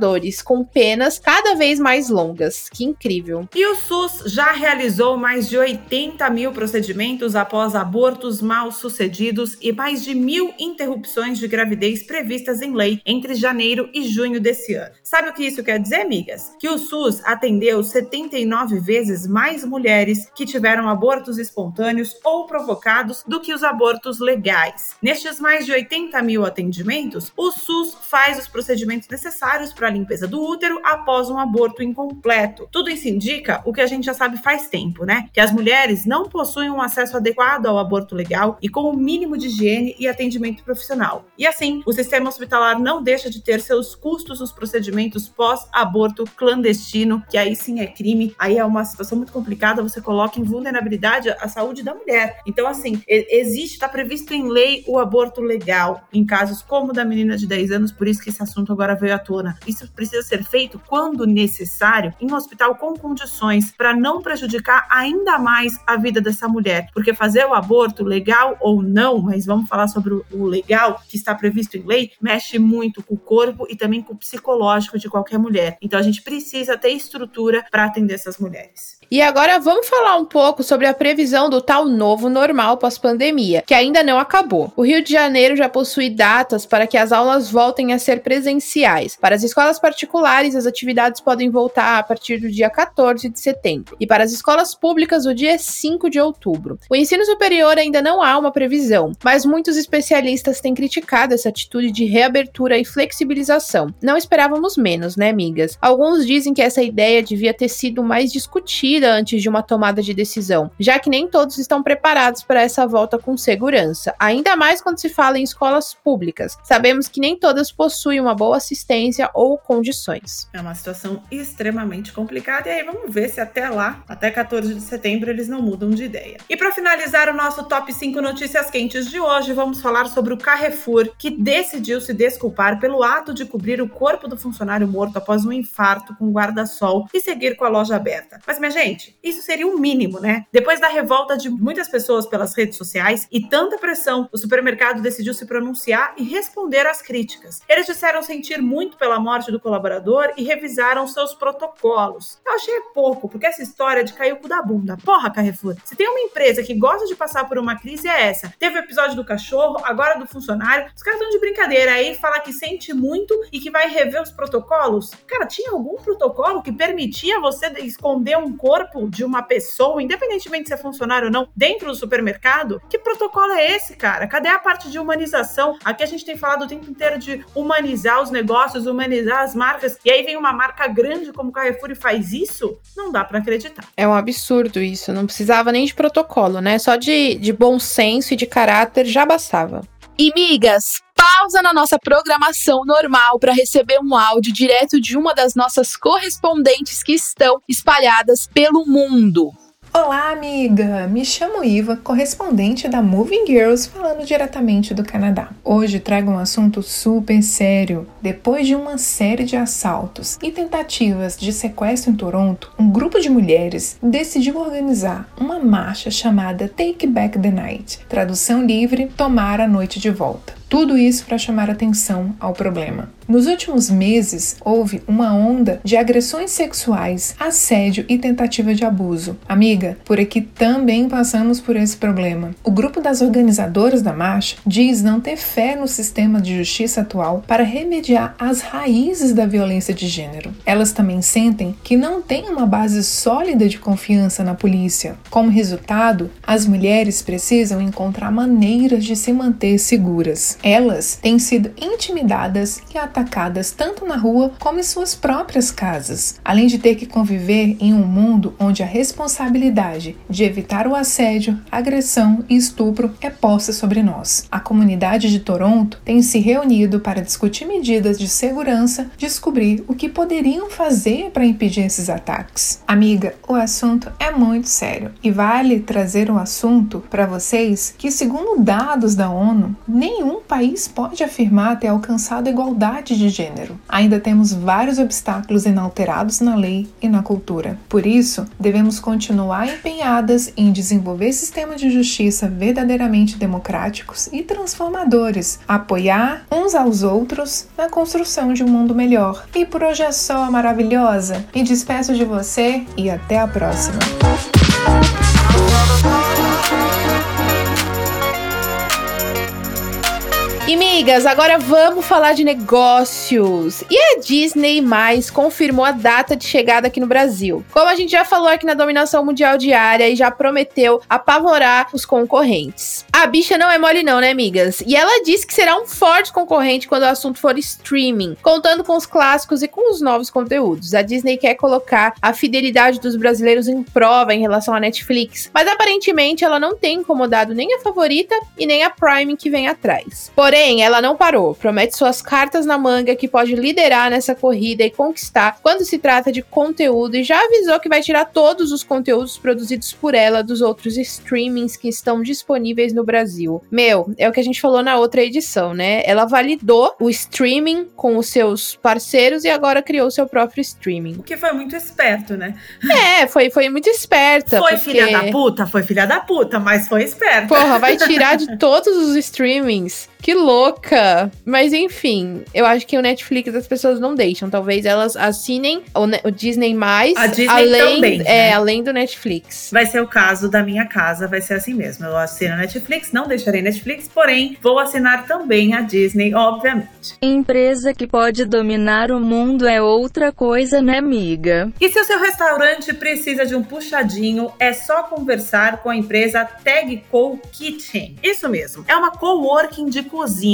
com 0.42 0.64
penas 0.64 1.18
cada 1.18 1.54
vez 1.54 1.78
mais 1.78 2.08
longas. 2.08 2.68
Que 2.68 2.84
incrível. 2.84 3.48
E 3.54 3.66
o 3.66 3.74
SUS 3.76 4.32
já 4.32 4.52
realizou 4.52 5.16
mais 5.16 5.48
de 5.48 5.56
80 5.58 6.28
mil 6.30 6.52
procedimentos 6.52 7.34
após 7.34 7.74
abortos 7.74 8.40
mal 8.40 8.70
sucedidos 8.70 9.56
e 9.60 9.72
mais 9.72 10.04
de 10.04 10.14
mil 10.14 10.52
interrupções 10.58 11.38
de 11.38 11.48
gravidez 11.48 12.02
previstas 12.02 12.62
em 12.62 12.74
lei 12.74 13.00
entre 13.04 13.34
janeiro 13.34 13.88
e 13.92 14.04
junho 14.04 14.40
desse 14.40 14.74
ano. 14.74 14.94
Sabe 15.02 15.28
o 15.28 15.34
que 15.34 15.44
isso 15.44 15.62
quer 15.62 15.78
dizer, 15.78 16.02
amigas? 16.02 16.52
Que 16.58 16.68
o 16.68 16.78
SUS 16.78 17.20
atendeu 17.24 17.82
79 17.82 18.78
vezes 18.80 19.26
mais 19.26 19.64
mulheres 19.64 20.30
que 20.34 20.46
tiveram 20.46 20.88
abortos 20.88 21.38
espontâneos 21.38 22.16
ou 22.24 22.46
provocados 22.46 23.24
do 23.26 23.40
que 23.40 23.52
os 23.52 23.62
abortos 23.62 24.20
legais. 24.20 24.96
Nestes 25.02 25.40
mais 25.40 25.66
de 25.66 25.72
80 25.72 26.22
mil 26.22 26.44
atendimentos, 26.44 27.32
o 27.36 27.50
SUS 27.50 27.96
faz 28.02 28.38
os 28.38 28.48
procedimentos 28.48 29.08
necessários 29.08 29.71
para 29.72 29.88
a 29.88 29.90
limpeza 29.90 30.26
do 30.26 30.42
útero 30.42 30.80
após 30.84 31.28
um 31.28 31.38
aborto 31.38 31.82
incompleto. 31.82 32.68
Tudo 32.70 32.90
isso 32.90 33.08
indica 33.08 33.62
o 33.64 33.72
que 33.72 33.80
a 33.80 33.86
gente 33.86 34.04
já 34.04 34.14
sabe 34.14 34.36
faz 34.36 34.68
tempo, 34.68 35.04
né? 35.04 35.28
Que 35.32 35.40
as 35.40 35.52
mulheres 35.52 36.06
não 36.06 36.28
possuem 36.28 36.70
um 36.70 36.80
acesso 36.80 37.16
adequado 37.16 37.66
ao 37.66 37.78
aborto 37.78 38.14
legal 38.14 38.58
e 38.60 38.68
com 38.68 38.82
o 38.82 38.96
mínimo 38.96 39.36
de 39.36 39.46
higiene 39.46 39.94
e 39.98 40.08
atendimento 40.08 40.62
profissional. 40.62 41.24
E 41.36 41.46
assim, 41.46 41.82
o 41.86 41.92
sistema 41.92 42.28
hospitalar 42.28 42.78
não 42.80 43.02
deixa 43.02 43.30
de 43.30 43.40
ter 43.40 43.60
seus 43.60 43.94
custos 43.94 44.40
nos 44.40 44.52
procedimentos 44.52 45.28
pós-aborto 45.28 46.24
clandestino, 46.36 47.22
que 47.30 47.38
aí 47.38 47.54
sim 47.54 47.80
é 47.80 47.86
crime, 47.86 48.34
aí 48.38 48.58
é 48.58 48.64
uma 48.64 48.84
situação 48.84 49.16
muito 49.16 49.32
complicada, 49.32 49.82
você 49.82 50.00
coloca 50.00 50.38
em 50.38 50.44
vulnerabilidade 50.44 51.30
a 51.30 51.48
saúde 51.48 51.82
da 51.82 51.94
mulher. 51.94 52.40
Então, 52.46 52.66
assim, 52.66 53.02
existe, 53.06 53.74
está 53.74 53.88
previsto 53.88 54.32
em 54.34 54.48
lei 54.48 54.84
o 54.86 54.98
aborto 54.98 55.40
legal, 55.40 56.06
em 56.12 56.24
casos 56.24 56.62
como 56.62 56.90
o 56.90 56.92
da 56.92 57.04
menina 57.04 57.36
de 57.36 57.46
10 57.46 57.72
anos, 57.72 57.92
por 57.92 58.08
isso 58.08 58.22
que 58.22 58.30
esse 58.30 58.42
assunto 58.42 58.72
agora 58.72 58.94
veio 58.94 59.14
à 59.14 59.18
tona. 59.18 59.58
Isso 59.66 59.90
precisa 59.92 60.22
ser 60.22 60.44
feito 60.44 60.80
quando 60.86 61.26
necessário 61.26 62.12
em 62.20 62.30
um 62.30 62.34
hospital 62.34 62.74
com 62.76 62.94
condições 62.94 63.70
para 63.70 63.94
não 63.94 64.20
prejudicar 64.20 64.86
ainda 64.90 65.38
mais 65.38 65.78
a 65.86 65.96
vida 65.96 66.20
dessa 66.20 66.48
mulher, 66.48 66.88
porque 66.92 67.14
fazer 67.14 67.44
o 67.46 67.54
aborto 67.54 68.04
legal 68.04 68.56
ou 68.60 68.82
não, 68.82 69.18
mas 69.20 69.46
vamos 69.46 69.68
falar 69.68 69.88
sobre 69.88 70.14
o 70.30 70.44
legal 70.44 71.00
que 71.08 71.16
está 71.16 71.34
previsto 71.34 71.76
em 71.76 71.82
lei, 71.82 72.12
mexe 72.20 72.58
muito 72.58 73.02
com 73.02 73.14
o 73.14 73.18
corpo 73.18 73.66
e 73.68 73.76
também 73.76 74.02
com 74.02 74.12
o 74.12 74.16
psicológico 74.16 74.98
de 74.98 75.08
qualquer 75.08 75.38
mulher. 75.38 75.76
Então 75.80 75.98
a 75.98 76.02
gente 76.02 76.22
precisa 76.22 76.76
ter 76.76 76.90
estrutura 76.90 77.64
para 77.70 77.84
atender 77.84 78.14
essas 78.14 78.38
mulheres. 78.38 79.01
E 79.12 79.20
agora 79.20 79.58
vamos 79.58 79.90
falar 79.90 80.16
um 80.16 80.24
pouco 80.24 80.62
sobre 80.62 80.86
a 80.86 80.94
previsão 80.94 81.50
do 81.50 81.60
tal 81.60 81.84
novo 81.84 82.30
normal 82.30 82.78
pós-pandemia, 82.78 83.62
que 83.66 83.74
ainda 83.74 84.02
não 84.02 84.18
acabou. 84.18 84.72
O 84.74 84.86
Rio 84.86 85.04
de 85.04 85.12
Janeiro 85.12 85.54
já 85.54 85.68
possui 85.68 86.08
datas 86.08 86.64
para 86.64 86.86
que 86.86 86.96
as 86.96 87.12
aulas 87.12 87.50
voltem 87.50 87.92
a 87.92 87.98
ser 87.98 88.22
presenciais. 88.22 89.14
Para 89.14 89.34
as 89.34 89.42
escolas 89.42 89.78
particulares, 89.78 90.56
as 90.56 90.64
atividades 90.64 91.20
podem 91.20 91.50
voltar 91.50 91.98
a 91.98 92.02
partir 92.02 92.38
do 92.38 92.50
dia 92.50 92.70
14 92.70 93.28
de 93.28 93.38
setembro. 93.38 93.98
E 94.00 94.06
para 94.06 94.24
as 94.24 94.32
escolas 94.32 94.74
públicas, 94.74 95.26
o 95.26 95.34
dia 95.34 95.58
5 95.58 96.08
de 96.08 96.18
outubro. 96.18 96.78
O 96.88 96.96
ensino 96.96 97.26
superior 97.26 97.76
ainda 97.76 98.00
não 98.00 98.22
há 98.22 98.38
uma 98.38 98.50
previsão, 98.50 99.12
mas 99.22 99.44
muitos 99.44 99.76
especialistas 99.76 100.58
têm 100.58 100.72
criticado 100.72 101.34
essa 101.34 101.50
atitude 101.50 101.90
de 101.90 102.06
reabertura 102.06 102.78
e 102.78 102.84
flexibilização. 102.86 103.94
Não 104.02 104.16
esperávamos 104.16 104.78
menos, 104.78 105.18
né, 105.18 105.28
amigas? 105.28 105.76
Alguns 105.82 106.26
dizem 106.26 106.54
que 106.54 106.62
essa 106.62 106.82
ideia 106.82 107.22
devia 107.22 107.52
ter 107.52 107.68
sido 107.68 108.02
mais 108.02 108.32
discutida 108.32 109.01
antes 109.02 109.42
de 109.42 109.48
uma 109.48 109.62
tomada 109.62 110.02
de 110.02 110.14
decisão, 110.14 110.70
já 110.78 110.98
que 110.98 111.10
nem 111.10 111.26
todos 111.26 111.58
estão 111.58 111.82
preparados 111.82 112.42
para 112.42 112.62
essa 112.62 112.86
volta 112.86 113.18
com 113.18 113.36
segurança, 113.36 114.14
ainda 114.18 114.56
mais 114.56 114.80
quando 114.80 114.98
se 114.98 115.08
fala 115.08 115.38
em 115.38 115.42
escolas 115.42 115.94
públicas. 115.94 116.56
Sabemos 116.62 117.08
que 117.08 117.20
nem 117.20 117.36
todas 117.36 117.72
possuem 117.72 118.20
uma 118.20 118.34
boa 118.34 118.56
assistência 118.56 119.30
ou 119.34 119.58
condições. 119.58 120.48
É 120.52 120.60
uma 120.60 120.74
situação 120.74 121.22
extremamente 121.30 122.12
complicada 122.12 122.68
e 122.68 122.72
aí 122.72 122.82
vamos 122.84 123.12
ver 123.12 123.28
se 123.28 123.40
até 123.40 123.68
lá, 123.68 124.02
até 124.08 124.30
14 124.30 124.74
de 124.74 124.80
setembro, 124.80 125.30
eles 125.30 125.48
não 125.48 125.62
mudam 125.62 125.90
de 125.90 126.04
ideia. 126.04 126.38
E 126.48 126.56
para 126.56 126.72
finalizar 126.72 127.28
o 127.28 127.34
nosso 127.34 127.64
top 127.64 127.92
5 127.92 128.20
notícias 128.20 128.70
quentes 128.70 129.10
de 129.10 129.18
hoje, 129.20 129.52
vamos 129.52 129.80
falar 129.80 130.06
sobre 130.06 130.34
o 130.34 130.36
Carrefour, 130.36 131.10
que 131.18 131.30
decidiu 131.30 132.00
se 132.00 132.12
desculpar 132.12 132.78
pelo 132.78 133.02
ato 133.02 133.34
de 133.34 133.44
cobrir 133.44 133.80
o 133.80 133.88
corpo 133.88 134.28
do 134.28 134.36
funcionário 134.36 134.86
morto 134.86 135.16
após 135.16 135.44
um 135.44 135.52
infarto 135.52 136.14
com 136.16 136.30
guarda-sol 136.30 137.06
e 137.12 137.20
seguir 137.20 137.56
com 137.56 137.64
a 137.64 137.68
loja 137.68 137.96
aberta. 137.96 138.38
Mas, 138.46 138.58
minha 138.58 138.70
gente, 138.70 138.91
isso 139.22 139.42
seria 139.42 139.66
o 139.66 139.72
um 139.72 139.78
mínimo, 139.78 140.20
né? 140.20 140.46
Depois 140.52 140.80
da 140.80 140.88
revolta 140.88 141.36
de 141.36 141.48
muitas 141.48 141.88
pessoas 141.88 142.26
pelas 142.26 142.54
redes 142.54 142.76
sociais 142.76 143.26
e 143.30 143.48
tanta 143.48 143.78
pressão, 143.78 144.28
o 144.32 144.38
supermercado 144.38 145.02
decidiu 145.02 145.34
se 145.34 145.46
pronunciar 145.46 146.14
e 146.16 146.22
responder 146.22 146.86
às 146.86 147.02
críticas. 147.02 147.60
Eles 147.68 147.86
disseram 147.86 148.22
sentir 148.22 148.60
muito 148.60 148.96
pela 148.96 149.18
morte 149.18 149.50
do 149.50 149.60
colaborador 149.60 150.32
e 150.36 150.44
revisaram 150.44 151.06
seus 151.06 151.34
protocolos. 151.34 152.40
Eu 152.46 152.54
achei 152.54 152.80
pouco, 152.94 153.28
porque 153.28 153.46
essa 153.46 153.62
história 153.62 154.04
de 154.04 154.12
cair 154.12 154.32
o 154.32 154.36
cu 154.36 154.48
da 154.48 154.62
bunda. 154.62 154.96
Porra, 155.04 155.30
Carrefour, 155.30 155.76
se 155.84 155.96
tem 155.96 156.08
uma 156.08 156.20
empresa 156.20 156.62
que 156.62 156.74
gosta 156.74 157.06
de 157.06 157.14
passar 157.14 157.48
por 157.48 157.58
uma 157.58 157.78
crise, 157.78 158.08
é 158.08 158.28
essa. 158.28 158.52
Teve 158.58 158.76
o 158.76 158.82
episódio 158.82 159.16
do 159.16 159.24
cachorro, 159.24 159.80
agora 159.84 160.18
do 160.18 160.26
funcionário. 160.26 160.90
Os 160.94 161.02
caras 161.02 161.20
estão 161.20 161.30
de 161.30 161.40
brincadeira 161.40 161.92
aí, 161.92 162.14
falar 162.14 162.40
que 162.40 162.52
sente 162.52 162.92
muito 162.92 163.34
e 163.52 163.60
que 163.60 163.70
vai 163.70 163.88
rever 163.88 164.22
os 164.22 164.30
protocolos. 164.30 165.10
Cara, 165.26 165.46
tinha 165.46 165.72
algum 165.72 165.96
protocolo 165.96 166.62
que 166.62 166.72
permitia 166.72 167.40
você 167.40 167.68
esconder 167.80 168.36
um 168.36 168.56
corpo 168.56 168.71
de 169.10 169.24
uma 169.24 169.42
pessoa, 169.42 170.02
independentemente 170.02 170.68
se 170.68 170.74
é 170.74 170.76
funcionário 170.76 171.26
ou 171.26 171.32
não, 171.32 171.48
dentro 171.54 171.88
do 171.88 171.94
supermercado? 171.94 172.80
Que 172.88 172.98
protocolo 172.98 173.52
é 173.52 173.74
esse, 173.76 173.96
cara? 173.96 174.26
Cadê 174.26 174.48
a 174.48 174.58
parte 174.58 174.90
de 174.90 174.98
humanização? 174.98 175.78
Aqui 175.84 176.02
a 176.02 176.06
gente 176.06 176.24
tem 176.24 176.36
falado 176.36 176.62
o 176.62 176.68
tempo 176.68 176.90
inteiro 176.90 177.18
de 177.18 177.44
humanizar 177.54 178.22
os 178.22 178.30
negócios, 178.30 178.86
humanizar 178.86 179.40
as 179.40 179.54
marcas, 179.54 179.98
e 180.04 180.10
aí 180.10 180.22
vem 180.22 180.36
uma 180.36 180.52
marca 180.52 180.86
grande 180.86 181.32
como 181.32 181.52
Carrefour 181.52 181.90
e 181.90 181.94
faz 181.94 182.32
isso? 182.32 182.78
Não 182.96 183.10
dá 183.10 183.24
para 183.24 183.38
acreditar. 183.38 183.84
É 183.96 184.06
um 184.06 184.14
absurdo 184.14 184.80
isso. 184.80 185.12
Não 185.12 185.26
precisava 185.26 185.72
nem 185.72 185.84
de 185.84 185.94
protocolo, 185.94 186.60
né? 186.60 186.78
Só 186.78 186.96
de, 186.96 187.36
de 187.36 187.52
bom 187.52 187.78
senso 187.78 188.34
e 188.34 188.36
de 188.36 188.46
caráter 188.46 189.04
já 189.06 189.24
bastava. 189.24 189.82
E 190.18 190.32
migas, 190.34 191.02
pausa 191.22 191.62
na 191.62 191.72
nossa 191.72 192.00
programação 192.00 192.84
normal 192.84 193.38
para 193.38 193.52
receber 193.52 194.00
um 194.02 194.16
áudio 194.16 194.52
direto 194.52 195.00
de 195.00 195.16
uma 195.16 195.32
das 195.32 195.54
nossas 195.54 195.96
correspondentes 195.96 197.00
que 197.00 197.12
estão 197.12 197.62
espalhadas 197.68 198.48
pelo 198.48 198.84
mundo. 198.84 199.52
Olá, 199.94 200.32
amiga! 200.32 201.06
Me 201.06 201.24
chamo 201.24 201.62
Iva, 201.62 201.94
correspondente 201.96 202.88
da 202.88 203.00
Moving 203.00 203.46
Girls, 203.46 203.88
falando 203.88 204.24
diretamente 204.24 204.94
do 204.94 205.04
Canadá. 205.04 205.50
Hoje 205.62 206.00
trago 206.00 206.32
um 206.32 206.38
assunto 206.38 206.82
super 206.82 207.40
sério. 207.42 208.08
Depois 208.20 208.66
de 208.66 208.74
uma 208.74 208.98
série 208.98 209.44
de 209.44 209.54
assaltos 209.54 210.38
e 210.42 210.50
tentativas 210.50 211.36
de 211.36 211.52
sequestro 211.52 212.10
em 212.10 212.16
Toronto, 212.16 212.72
um 212.76 212.90
grupo 212.90 213.20
de 213.20 213.28
mulheres 213.28 213.96
decidiu 214.02 214.56
organizar 214.56 215.28
uma 215.38 215.60
marcha 215.60 216.10
chamada 216.10 216.66
Take 216.66 217.06
Back 217.06 217.38
the 217.38 217.50
Night 217.50 218.00
tradução 218.08 218.64
livre, 218.64 219.12
Tomar 219.14 219.60
a 219.60 219.68
Noite 219.68 220.00
de 220.00 220.10
Volta. 220.10 220.61
Tudo 220.72 220.96
isso 220.96 221.26
para 221.26 221.36
chamar 221.36 221.68
atenção 221.68 222.34
ao 222.40 222.54
problema. 222.54 223.10
Nos 223.28 223.46
últimos 223.46 223.88
meses, 223.88 224.56
houve 224.64 225.02
uma 225.06 225.34
onda 225.34 225.80
de 225.84 225.96
agressões 225.96 226.50
sexuais, 226.50 227.34
assédio 227.38 228.04
e 228.08 228.18
tentativa 228.18 228.74
de 228.74 228.84
abuso. 228.84 229.38
Amiga, 229.48 229.96
por 230.04 230.18
aqui 230.18 230.40
também 230.40 231.08
passamos 231.08 231.60
por 231.60 231.76
esse 231.76 231.96
problema. 231.96 232.50
O 232.64 232.70
grupo 232.70 233.00
das 233.00 233.20
organizadoras 233.20 234.02
da 234.02 234.12
marcha 234.12 234.56
diz 234.66 235.02
não 235.02 235.20
ter 235.20 235.36
fé 235.36 235.76
no 235.76 235.86
sistema 235.86 236.40
de 236.40 236.56
justiça 236.56 237.02
atual 237.02 237.44
para 237.46 237.62
remediar 237.62 238.34
as 238.38 238.60
raízes 238.60 239.32
da 239.32 239.46
violência 239.46 239.94
de 239.94 240.08
gênero. 240.08 240.52
Elas 240.66 240.92
também 240.92 241.22
sentem 241.22 241.76
que 241.84 241.96
não 241.96 242.20
tem 242.20 242.48
uma 242.48 242.66
base 242.66 243.04
sólida 243.04 243.68
de 243.68 243.78
confiança 243.78 244.42
na 244.42 244.54
polícia. 244.54 245.16
Como 245.30 245.50
resultado, 245.50 246.30
as 246.42 246.66
mulheres 246.66 247.22
precisam 247.22 247.80
encontrar 247.80 248.32
maneiras 248.32 249.04
de 249.04 249.14
se 249.14 249.32
manter 249.32 249.78
seguras. 249.78 250.58
Elas 250.62 251.18
têm 251.20 251.38
sido 251.38 251.72
intimidadas 251.80 252.80
e 252.94 252.98
atacadas 252.98 253.72
tanto 253.72 254.06
na 254.06 254.16
rua 254.16 254.52
como 254.60 254.78
em 254.78 254.82
suas 254.82 255.14
próprias 255.14 255.70
casas, 255.70 256.40
além 256.44 256.68
de 256.68 256.78
ter 256.78 256.94
que 256.94 257.06
conviver 257.06 257.76
em 257.80 257.92
um 257.92 258.06
mundo 258.06 258.54
onde 258.60 258.82
a 258.82 258.86
responsabilidade 258.86 260.16
de 260.30 260.44
evitar 260.44 260.86
o 260.86 260.94
assédio, 260.94 261.58
agressão 261.70 262.44
e 262.48 262.56
estupro 262.56 263.12
é 263.20 263.28
posta 263.28 263.72
sobre 263.72 264.02
nós. 264.02 264.46
A 264.50 264.60
comunidade 264.60 265.30
de 265.30 265.40
Toronto 265.40 266.00
tem 266.04 266.22
se 266.22 266.38
reunido 266.38 267.00
para 267.00 267.22
discutir 267.22 267.66
medidas 267.66 268.18
de 268.18 268.28
segurança, 268.28 269.10
descobrir 269.18 269.84
o 269.88 269.94
que 269.94 270.08
poderiam 270.08 270.70
fazer 270.70 271.30
para 271.30 271.44
impedir 271.44 271.84
esses 271.84 272.08
ataques. 272.08 272.80
Amiga, 272.86 273.34
o 273.48 273.54
assunto 273.54 274.12
é 274.18 274.30
muito 274.30 274.68
sério 274.68 275.10
e 275.22 275.30
vale 275.30 275.80
trazer 275.80 276.30
um 276.30 276.38
assunto 276.38 277.02
para 277.10 277.26
vocês 277.26 277.94
que, 277.98 278.10
segundo 278.10 278.62
dados 278.62 279.14
da 279.14 279.30
ONU, 279.30 279.76
nenhum 279.88 280.40
país 280.52 280.86
pode 280.86 281.24
afirmar 281.24 281.78
ter 281.78 281.88
alcançado 281.88 282.46
igualdade 282.46 283.16
de 283.16 283.30
gênero. 283.30 283.80
Ainda 283.88 284.20
temos 284.20 284.52
vários 284.52 284.98
obstáculos 284.98 285.64
inalterados 285.64 286.40
na 286.40 286.54
lei 286.54 286.86
e 287.00 287.08
na 287.08 287.22
cultura. 287.22 287.78
Por 287.88 288.04
isso, 288.04 288.44
devemos 288.60 289.00
continuar 289.00 289.66
empenhadas 289.66 290.52
em 290.54 290.70
desenvolver 290.70 291.32
sistemas 291.32 291.80
de 291.80 291.90
justiça 291.90 292.50
verdadeiramente 292.50 293.38
democráticos 293.38 294.28
e 294.30 294.42
transformadores, 294.42 295.58
apoiar 295.66 296.44
uns 296.52 296.74
aos 296.74 297.02
outros 297.02 297.66
na 297.74 297.88
construção 297.88 298.52
de 298.52 298.62
um 298.62 298.68
mundo 298.68 298.94
melhor. 298.94 299.46
E 299.54 299.64
por 299.64 299.82
hoje 299.82 300.02
é 300.02 300.12
só, 300.12 300.50
maravilhosa. 300.50 301.46
Me 301.54 301.62
despeço 301.62 302.14
de 302.14 302.26
você 302.26 302.84
e 302.94 303.08
até 303.08 303.38
a 303.38 303.48
próxima. 303.48 304.00
E 310.72 310.76
migas, 310.94 311.24
agora 311.24 311.56
vamos 311.56 312.04
falar 312.04 312.34
de 312.34 312.44
negócios. 312.44 313.82
E 313.90 313.96
a 313.96 314.20
Disney 314.20 314.82
mais 314.82 315.30
confirmou 315.30 315.86
a 315.86 315.90
data 315.90 316.36
de 316.36 316.44
chegada 316.44 316.88
aqui 316.88 317.00
no 317.00 317.06
Brasil. 317.06 317.64
Como 317.72 317.88
a 317.88 317.94
gente 317.94 318.12
já 318.12 318.26
falou 318.26 318.48
aqui 318.48 318.66
na 318.66 318.74
dominação 318.74 319.24
mundial 319.24 319.56
diária 319.56 320.06
e 320.06 320.14
já 320.14 320.30
prometeu 320.30 321.00
apavorar 321.08 321.88
os 321.94 322.04
concorrentes. 322.04 323.06
A 323.10 323.26
bicha 323.26 323.56
não 323.56 323.70
é 323.70 323.78
mole 323.78 324.02
não, 324.02 324.20
né, 324.20 324.30
amigas? 324.30 324.82
E 324.86 324.94
ela 324.94 325.24
disse 325.24 325.46
que 325.46 325.54
será 325.54 325.80
um 325.80 325.86
forte 325.86 326.30
concorrente 326.30 326.86
quando 326.86 327.04
o 327.04 327.06
assunto 327.06 327.38
for 327.38 327.56
streaming, 327.56 328.36
contando 328.42 328.84
com 328.84 328.94
os 328.94 329.06
clássicos 329.06 329.62
e 329.62 329.68
com 329.68 329.90
os 329.90 330.02
novos 330.02 330.28
conteúdos. 330.28 330.92
A 330.92 331.00
Disney 331.00 331.38
quer 331.38 331.54
colocar 331.54 332.14
a 332.20 332.34
fidelidade 332.34 333.00
dos 333.00 333.16
brasileiros 333.16 333.66
em 333.66 333.82
prova 333.82 334.34
em 334.34 334.42
relação 334.42 334.74
à 334.74 334.80
Netflix, 334.80 335.50
mas 335.54 335.66
aparentemente 335.66 336.44
ela 336.44 336.60
não 336.60 336.76
tem 336.76 336.98
incomodado 336.98 337.54
nem 337.54 337.74
a 337.74 337.80
favorita 337.80 338.38
e 338.58 338.66
nem 338.66 338.84
a 338.84 338.90
Prime 338.90 339.38
que 339.38 339.48
vem 339.48 339.68
atrás. 339.68 340.30
Porém, 340.36 340.81
ela 340.82 341.00
não 341.00 341.16
parou. 341.16 341.54
Promete 341.54 341.96
suas 341.96 342.20
cartas 342.20 342.66
na 342.66 342.76
manga 342.76 343.14
que 343.14 343.28
pode 343.28 343.54
liderar 343.54 344.10
nessa 344.10 344.34
corrida 344.34 344.82
e 344.84 344.90
conquistar 344.90 345.58
quando 345.62 345.84
se 345.84 345.98
trata 345.98 346.32
de 346.32 346.42
conteúdo 346.42 347.16
e 347.16 347.22
já 347.22 347.38
avisou 347.40 347.78
que 347.78 347.88
vai 347.88 348.02
tirar 348.02 348.24
todos 348.26 348.72
os 348.72 348.82
conteúdos 348.82 349.38
produzidos 349.38 349.92
por 349.92 350.14
ela 350.14 350.42
dos 350.42 350.60
outros 350.60 350.96
streamings 350.96 351.76
que 351.76 351.88
estão 351.88 352.22
disponíveis 352.22 352.92
no 352.92 353.04
Brasil. 353.04 353.62
Meu, 353.70 354.12
é 354.18 354.28
o 354.28 354.32
que 354.32 354.40
a 354.40 354.44
gente 354.44 354.60
falou 354.60 354.82
na 354.82 354.96
outra 354.96 355.22
edição, 355.22 355.72
né? 355.72 356.02
Ela 356.04 356.24
validou 356.24 356.94
o 357.00 357.08
streaming 357.08 357.86
com 357.94 358.16
os 358.16 358.28
seus 358.28 358.74
parceiros 358.76 359.44
e 359.44 359.48
agora 359.48 359.82
criou 359.82 360.10
seu 360.10 360.26
próprio 360.26 360.60
streaming. 360.60 361.16
O 361.18 361.22
que 361.22 361.36
foi 361.36 361.52
muito 361.52 361.76
esperto, 361.76 362.36
né? 362.36 362.54
É, 362.90 363.26
foi, 363.26 363.50
foi 363.50 363.68
muito 363.68 363.88
esperta. 363.88 364.58
Foi 364.58 364.72
porque... 364.72 364.90
filha 364.90 365.10
da 365.10 365.30
puta, 365.30 365.66
foi 365.66 365.82
filha 365.82 366.06
da 366.06 366.20
puta, 366.20 366.58
mas 366.58 366.88
foi 366.88 367.04
esperta. 367.04 367.48
Porra, 367.48 367.78
vai 367.78 367.96
tirar 367.96 368.36
de 368.36 368.58
todos 368.58 368.96
os 368.96 369.16
streamings. 369.16 370.08
Que 370.20 370.34
louca! 370.34 370.71
Louca. 370.72 371.30
Mas 371.44 371.72
enfim, 371.72 372.42
eu 372.54 372.64
acho 372.66 372.86
que 372.86 372.96
o 372.96 373.02
Netflix 373.02 373.54
as 373.54 373.66
pessoas 373.66 374.00
não 374.00 374.14
deixam. 374.14 374.48
Talvez 374.50 374.84
elas 374.84 375.16
assinem 375.16 375.82
o, 375.94 376.28
o 376.28 376.30
Disney 376.30 376.74
mais. 376.74 377.16
A 377.16 377.26
Disney 377.26 377.48
além, 377.48 377.94
também, 377.94 378.20
É, 378.22 378.24
né? 378.24 378.52
além 378.52 378.82
do 378.82 378.92
Netflix. 378.92 379.70
Vai 379.72 379.86
ser 379.86 380.00
o 380.00 380.08
caso 380.08 380.50
da 380.50 380.62
minha 380.62 380.86
casa, 380.86 381.28
vai 381.28 381.40
ser 381.40 381.54
assim 381.54 381.74
mesmo. 381.74 382.06
Eu 382.06 382.16
assino 382.16 382.54
a 382.54 382.58
Netflix, 382.58 383.12
não 383.12 383.26
deixarei 383.26 383.62
Netflix, 383.62 384.08
porém 384.08 384.56
vou 384.60 384.78
assinar 384.78 385.26
também 385.26 385.74
a 385.74 385.80
Disney, 385.80 386.34
obviamente. 386.34 387.14
Empresa 387.20 387.92
que 387.94 388.06
pode 388.06 388.44
dominar 388.44 389.10
o 389.10 389.20
mundo 389.20 389.66
é 389.66 389.80
outra 389.80 390.32
coisa, 390.32 390.80
né, 390.80 390.98
amiga? 390.98 391.70
E 391.80 391.88
se 391.90 391.98
o 392.00 392.04
seu 392.04 392.18
restaurante 392.18 392.92
precisa 392.94 393.44
de 393.44 393.54
um 393.54 393.62
puxadinho, 393.62 394.50
é 394.58 394.72
só 394.72 395.02
conversar 395.04 395.78
com 395.78 395.90
a 395.90 395.96
empresa 395.96 396.44
Tag 396.44 397.02
Co 397.10 397.38
Kitchen. 397.52 398.16
Isso 398.22 398.48
mesmo, 398.48 398.84
é 398.88 398.96
uma 398.96 399.10
coworking 399.10 399.86
de 399.86 400.02